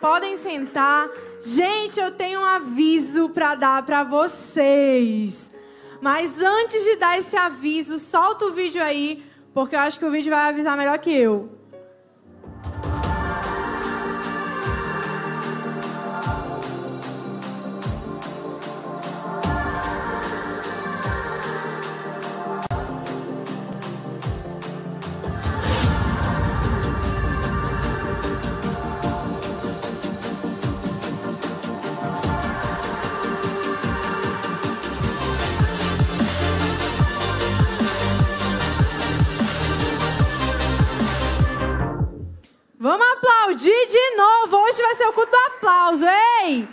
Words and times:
Podem 0.00 0.36
sentar. 0.36 1.08
Gente, 1.40 1.98
eu 1.98 2.12
tenho 2.12 2.40
um 2.40 2.44
aviso 2.44 3.30
para 3.30 3.54
dar 3.54 3.84
para 3.84 4.04
vocês. 4.04 5.50
Mas 6.00 6.40
antes 6.40 6.84
de 6.84 6.96
dar 6.96 7.18
esse 7.18 7.36
aviso, 7.36 7.98
solta 7.98 8.46
o 8.46 8.52
vídeo 8.52 8.82
aí, 8.82 9.24
porque 9.52 9.74
eu 9.74 9.80
acho 9.80 9.98
que 9.98 10.04
o 10.04 10.10
vídeo 10.10 10.30
vai 10.30 10.48
avisar 10.48 10.76
melhor 10.76 10.98
que 10.98 11.12
eu. 11.12 11.57
Ei! 46.48 46.66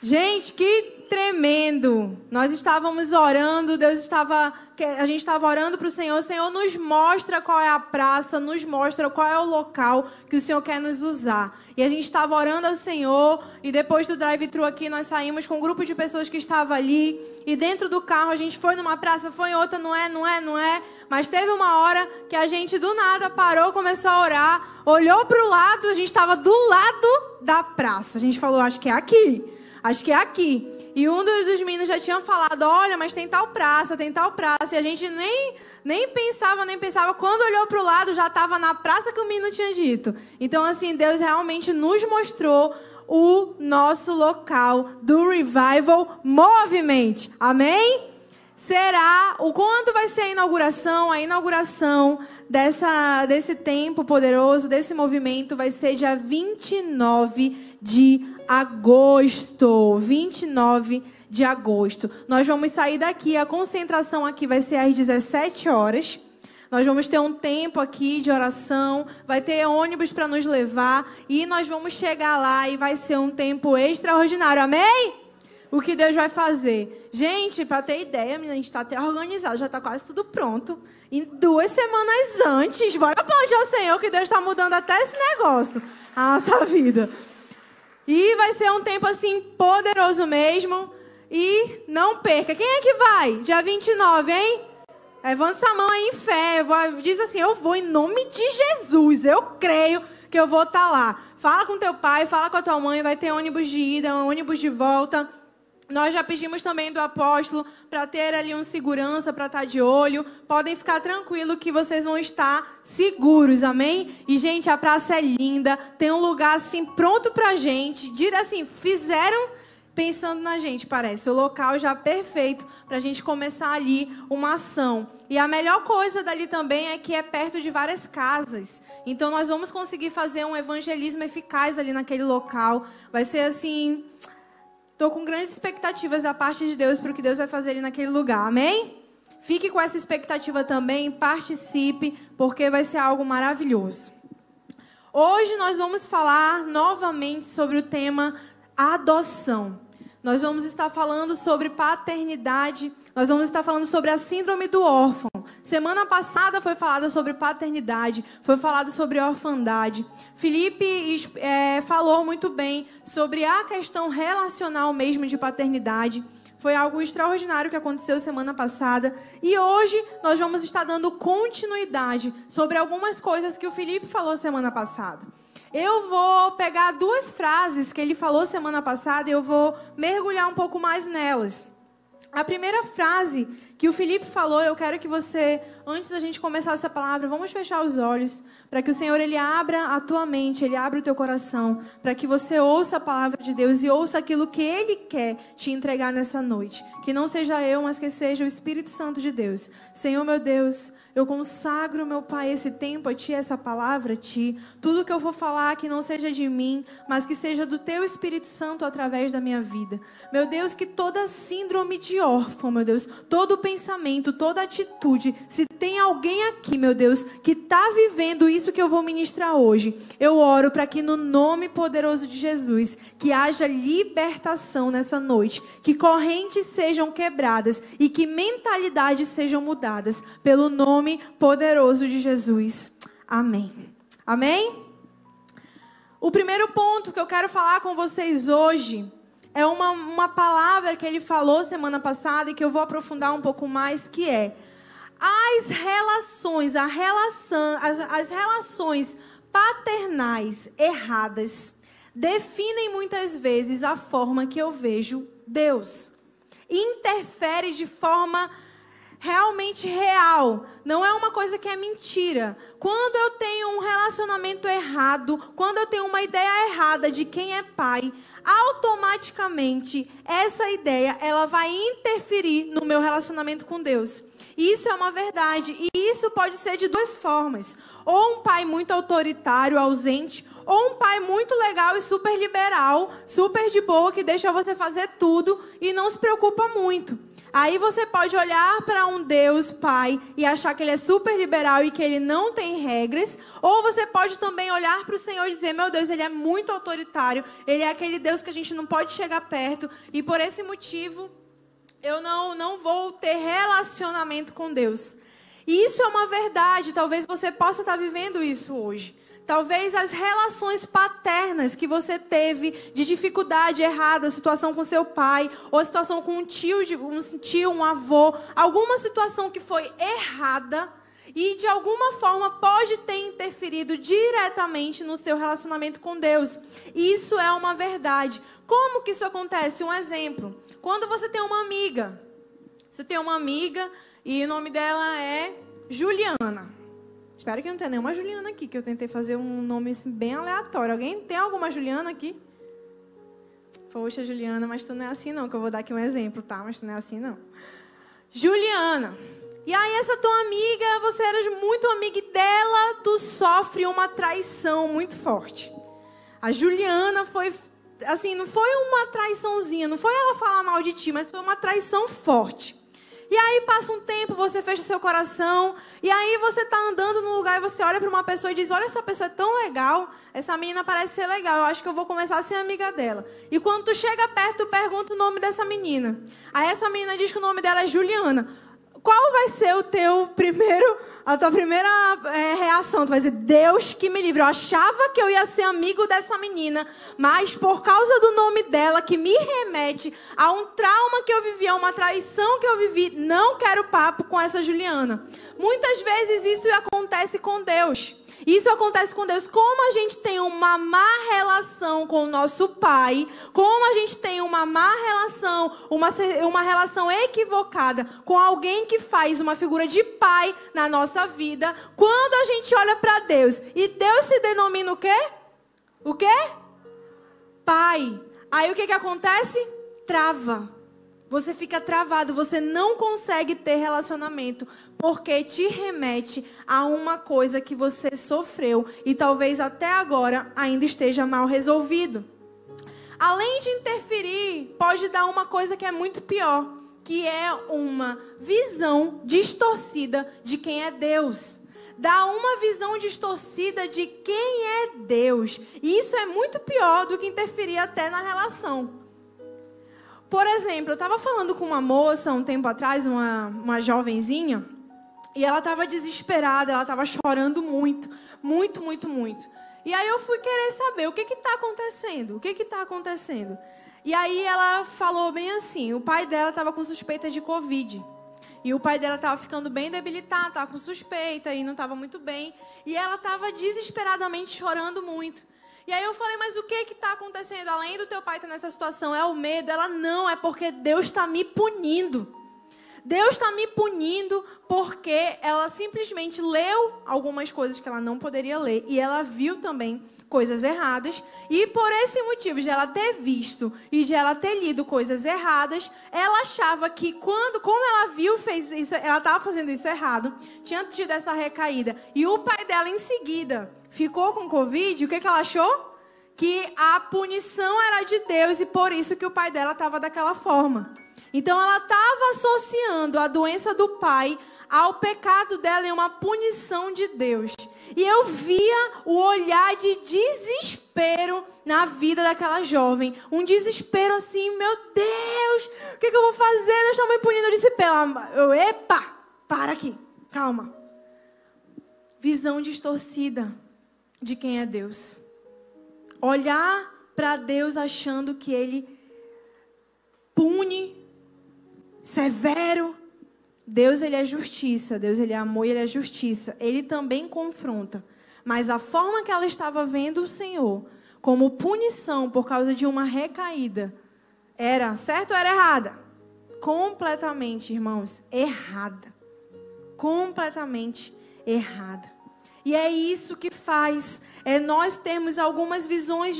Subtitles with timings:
[0.00, 2.16] Gente, que tremendo.
[2.30, 4.52] Nós estávamos orando, Deus estava.
[4.84, 6.22] A gente estava orando para o Senhor.
[6.22, 10.40] Senhor nos mostra qual é a praça, nos mostra qual é o local que o
[10.40, 11.58] Senhor quer nos usar.
[11.76, 13.42] E a gente estava orando ao Senhor.
[13.62, 17.20] E depois do drive-thru aqui, nós saímos com um grupo de pessoas que estava ali.
[17.44, 20.26] E dentro do carro, a gente foi numa praça, foi em outra, não é, não
[20.26, 20.82] é, não é.
[21.08, 25.44] Mas teve uma hora que a gente do nada parou, começou a orar, olhou para
[25.44, 27.08] o lado, a gente estava do lado
[27.40, 28.18] da praça.
[28.18, 29.44] A gente falou, acho que é aqui,
[29.82, 30.77] acho que é aqui.
[30.98, 34.74] E um dos, meninos já tinha falado, olha, mas tem tal praça, tem tal praça.
[34.74, 35.54] E a gente nem,
[35.84, 37.14] nem pensava, nem pensava.
[37.14, 40.12] Quando olhou para o lado, já estava na praça que o menino tinha dito.
[40.40, 42.74] Então, assim, Deus realmente nos mostrou
[43.06, 47.28] o nosso local do Revival Movement.
[47.38, 48.08] Amém?
[48.56, 51.12] será o quando vai ser a inauguração?
[51.12, 52.18] A inauguração
[52.50, 59.96] dessa, desse tempo poderoso, desse movimento, vai ser dia 29 de agosto.
[59.98, 62.10] 29 de agosto.
[62.26, 66.18] Nós vamos sair daqui, a concentração aqui vai ser às 17 horas.
[66.70, 71.46] Nós vamos ter um tempo aqui de oração, vai ter ônibus para nos levar e
[71.46, 74.62] nós vamos chegar lá e vai ser um tempo extraordinário.
[74.62, 75.28] Amém?
[75.70, 77.10] o que Deus vai fazer.
[77.12, 80.78] Gente, para ter ideia, a gente está até organizado, já está quase tudo pronto.
[81.10, 85.82] E duas semanas antes, bora aplaudir ao Senhor que Deus está mudando até esse negócio,
[86.14, 87.08] a nossa vida.
[88.08, 90.90] E vai ser um tempo assim poderoso mesmo.
[91.30, 92.54] E não perca.
[92.54, 93.36] Quem é que vai?
[93.40, 94.62] Dia 29, hein?
[95.22, 96.64] Levanta essa mão aí em fé.
[97.02, 99.26] Diz assim: Eu vou em nome de Jesus.
[99.26, 101.20] Eu creio que eu vou estar tá lá.
[101.38, 103.02] Fala com teu pai, fala com a tua mãe.
[103.02, 105.28] Vai ter ônibus de ida, ônibus de volta.
[105.88, 109.80] Nós já pedimos também do apóstolo para ter ali um segurança para estar tá de
[109.80, 110.22] olho.
[110.46, 114.14] Podem ficar tranquilo que vocês vão estar seguros, amém?
[114.28, 118.14] E gente, a praça é linda, tem um lugar assim pronto para gente.
[118.14, 119.56] Dire assim, fizeram
[119.98, 125.08] pensando na gente, parece o local já perfeito para a gente começar ali uma ação.
[125.28, 128.80] E a melhor coisa dali também é que é perto de várias casas.
[129.04, 132.86] Então nós vamos conseguir fazer um evangelismo eficaz ali naquele local.
[133.10, 134.04] Vai ser assim
[134.98, 137.80] Estou com grandes expectativas da parte de Deus para o que Deus vai fazer ali
[137.80, 138.48] naquele lugar.
[138.48, 138.96] Amém?
[139.40, 144.10] Fique com essa expectativa também, participe, porque vai ser algo maravilhoso.
[145.12, 148.34] Hoje nós vamos falar novamente sobre o tema
[148.76, 149.78] adoção.
[150.22, 155.30] Nós vamos estar falando sobre paternidade, nós vamos estar falando sobre a síndrome do órfão.
[155.62, 160.04] Semana passada foi falada sobre paternidade, foi falado sobre orfandade.
[160.34, 166.24] Felipe é, falou muito bem sobre a questão relacional mesmo de paternidade.
[166.58, 169.14] Foi algo extraordinário que aconteceu semana passada.
[169.40, 174.72] E hoje nós vamos estar dando continuidade sobre algumas coisas que o Felipe falou semana
[174.72, 175.20] passada.
[175.72, 180.54] Eu vou pegar duas frases que ele falou semana passada e eu vou mergulhar um
[180.54, 181.68] pouco mais nelas.
[182.30, 183.48] A primeira frase
[183.78, 187.50] que o Felipe falou, eu quero que você, antes da gente começar essa palavra, vamos
[187.50, 191.02] fechar os olhos, para que o Senhor ele abra a tua mente, ele abra o
[191.02, 194.96] teu coração, para que você ouça a palavra de Deus e ouça aquilo que ele
[194.96, 196.84] quer te entregar nessa noite.
[197.02, 199.70] Que não seja eu, mas que seja o Espírito Santo de Deus.
[199.94, 204.56] Senhor meu Deus, eu consagro, meu Pai, esse tempo a Ti, essa palavra a Ti.
[204.80, 208.04] Tudo que eu vou falar que não seja de mim, mas que seja do Teu
[208.04, 210.00] Espírito Santo através da minha vida.
[210.32, 215.98] Meu Deus, que toda síndrome de órfão, meu Deus, todo pensamento, toda atitude, se tem
[215.98, 220.70] alguém aqui, meu Deus, que está vivendo isso que eu vou ministrar hoje, eu oro
[220.70, 227.10] para que no nome poderoso de Jesus, que haja libertação nessa noite, que correntes sejam
[227.10, 232.98] quebradas e que mentalidades sejam mudadas pelo nome nome poderoso de Jesus.
[233.26, 233.94] Amém.
[234.26, 234.84] Amém?
[236.20, 239.10] O primeiro ponto que eu quero falar com vocês hoje
[239.54, 243.40] é uma, uma palavra que ele falou semana passada e que eu vou aprofundar um
[243.40, 244.56] pouco mais, que é
[245.20, 249.16] as relações, a relação, as, as relações
[249.52, 251.74] paternais erradas
[252.12, 256.10] definem muitas vezes a forma que eu vejo Deus.
[256.68, 258.50] Interfere de forma
[259.18, 262.56] realmente real, não é uma coisa que é mentira.
[262.78, 267.62] Quando eu tenho um relacionamento errado, quando eu tenho uma ideia errada de quem é
[267.62, 268.12] pai,
[268.44, 274.22] automaticamente essa ideia ela vai interferir no meu relacionamento com Deus.
[274.56, 278.90] Isso é uma verdade e isso pode ser de duas formas: ou um pai muito
[278.92, 284.50] autoritário, ausente, ou um pai muito legal e super liberal, super de boa que deixa
[284.50, 287.27] você fazer tudo e não se preocupa muito.
[287.52, 291.82] Aí você pode olhar para um Deus Pai e achar que ele é super liberal
[291.82, 295.54] e que ele não tem regras, ou você pode também olhar para o Senhor e
[295.54, 298.86] dizer: "Meu Deus, ele é muito autoritário, ele é aquele Deus que a gente não
[298.86, 301.30] pode chegar perto e por esse motivo
[302.02, 305.16] eu não não vou ter relacionamento com Deus".
[305.66, 309.17] E isso é uma verdade, talvez você possa estar vivendo isso hoje.
[309.48, 315.82] Talvez as relações paternas que você teve de dificuldade errada, situação com seu pai, ou
[315.82, 320.92] situação com um tio, um tio, um avô, alguma situação que foi errada
[321.34, 326.60] e de alguma forma pode ter interferido diretamente no seu relacionamento com Deus.
[326.94, 328.42] Isso é uma verdade.
[328.66, 329.82] Como que isso acontece?
[329.82, 330.54] Um exemplo.
[330.82, 332.20] Quando você tem uma amiga,
[332.90, 333.90] você tem uma amiga
[334.22, 335.54] e o nome dela é
[335.88, 336.77] Juliana.
[337.48, 340.34] Espero que não tenha nenhuma Juliana aqui, que eu tentei fazer um nome assim, bem
[340.34, 340.92] aleatório.
[340.92, 342.36] Alguém tem alguma Juliana aqui?
[343.90, 346.42] Poxa, Juliana, mas tu não é assim não, que eu vou dar aqui um exemplo,
[346.42, 346.58] tá?
[346.58, 347.38] Mas tu não é assim não.
[348.30, 349.16] Juliana.
[349.66, 355.16] E aí essa tua amiga, você era muito amiga dela, tu sofre uma traição muito
[355.16, 355.72] forte.
[356.42, 357.50] A Juliana foi
[358.04, 361.56] assim, não foi uma traiçãozinha, não foi ela falar mal de ti, mas foi uma
[361.56, 362.77] traição forte.
[363.30, 367.36] E aí passa um tempo, você fecha seu coração, e aí você está andando no
[367.36, 370.10] lugar e você olha para uma pessoa e diz: Olha, essa pessoa é tão legal,
[370.32, 373.26] essa menina parece ser legal, eu acho que eu vou começar a ser amiga dela.
[373.50, 376.18] E quando tu chega perto, tu pergunta o nome dessa menina.
[376.54, 378.48] Aí essa menina diz que o nome dela é Juliana.
[379.02, 380.96] Qual vai ser o teu primeiro
[381.28, 381.90] a tua primeira
[382.32, 384.40] é, reação, tu vai dizer, Deus que me livre.
[384.40, 386.86] Eu achava que eu ia ser amigo dessa menina,
[387.18, 391.68] mas por causa do nome dela, que me remete a um trauma que eu vivi,
[391.68, 395.22] a uma traição que eu vivi, não quero papo com essa Juliana.
[395.58, 398.16] Muitas vezes isso acontece com Deus.
[398.46, 399.46] Isso acontece com Deus.
[399.48, 404.40] Como a gente tem uma má relação com o nosso Pai, como a gente tem
[404.40, 406.08] uma má relação, uma,
[406.46, 412.34] uma relação equivocada com alguém que faz uma figura de pai na nossa vida, quando
[412.34, 415.30] a gente olha para Deus e Deus se denomina o quê?
[416.04, 416.50] O quê?
[417.64, 418.20] Pai.
[418.50, 419.58] Aí o que, que acontece?
[420.06, 420.77] Trava.
[421.30, 424.66] Você fica travado, você não consegue ter relacionamento,
[424.96, 431.26] porque te remete a uma coisa que você sofreu e talvez até agora ainda esteja
[431.26, 432.24] mal resolvido.
[433.18, 436.64] Além de interferir, pode dar uma coisa que é muito pior,
[437.04, 441.60] que é uma visão distorcida de quem é Deus.
[441.98, 445.60] Dá uma visão distorcida de quem é Deus.
[445.82, 448.97] E isso é muito pior do que interferir até na relação.
[450.30, 454.64] Por exemplo, eu estava falando com uma moça um tempo atrás, uma, uma jovenzinha,
[455.34, 458.10] e ela estava desesperada, ela estava chorando muito,
[458.42, 459.48] muito, muito, muito.
[459.84, 463.56] E aí eu fui querer saber o que está acontecendo, o que está acontecendo.
[464.04, 468.04] E aí ela falou bem assim, o pai dela estava com suspeita de Covid.
[468.64, 472.18] E o pai dela estava ficando bem debilitado, estava com suspeita e não estava muito
[472.18, 472.52] bem.
[472.84, 475.42] E ela estava desesperadamente chorando muito.
[475.88, 477.66] E aí eu falei, mas o que está acontecendo?
[477.68, 479.70] Além do teu pai estar tá nessa situação, é o medo?
[479.70, 482.30] Ela, não, é porque Deus está me punindo.
[483.06, 488.84] Deus está me punindo porque ela simplesmente leu algumas coisas que ela não poderia ler
[488.86, 494.04] e ela viu também coisas erradas e por esse motivo de ela ter visto e
[494.04, 498.94] de ela ter lido coisas erradas, ela achava que quando, como ela viu, fez isso,
[498.94, 503.72] ela estava fazendo isso errado, tinha tido essa recaída e o pai dela em seguida
[503.88, 505.96] ficou com Covid, o que, que ela achou?
[506.36, 510.34] Que a punição era de Deus e por isso que o pai dela estava daquela
[510.34, 510.94] forma.
[511.32, 514.38] Então ela estava associando a doença do pai
[514.68, 517.52] ao pecado dela em uma punição de Deus.
[517.96, 523.14] E eu via o olhar de desespero na vida daquela jovem.
[523.32, 526.66] Um desespero assim, meu Deus, o que, que eu vou fazer?
[526.66, 527.46] Deus está me punindo.
[527.46, 528.30] Eu disse, pela...
[528.34, 529.00] eu, epa,
[529.46, 529.96] para aqui,
[530.30, 530.74] calma.
[532.20, 533.54] Visão distorcida
[534.20, 535.20] de quem é Deus.
[536.20, 538.88] Olhar para Deus achando que Ele
[540.34, 540.96] pune,
[542.02, 542.97] severo.
[543.70, 546.56] Deus ele é justiça, Deus ele é amor e ele é justiça.
[546.58, 548.02] Ele também confronta.
[548.42, 550.86] Mas a forma que ela estava vendo o Senhor
[551.20, 553.94] como punição por causa de uma recaída
[554.56, 555.98] era certo ou era errada?
[556.62, 559.14] Completamente, irmãos, errada.
[559.98, 561.14] Completamente
[561.46, 562.10] errada.
[562.64, 566.36] E é isso que faz é nós termos algumas visões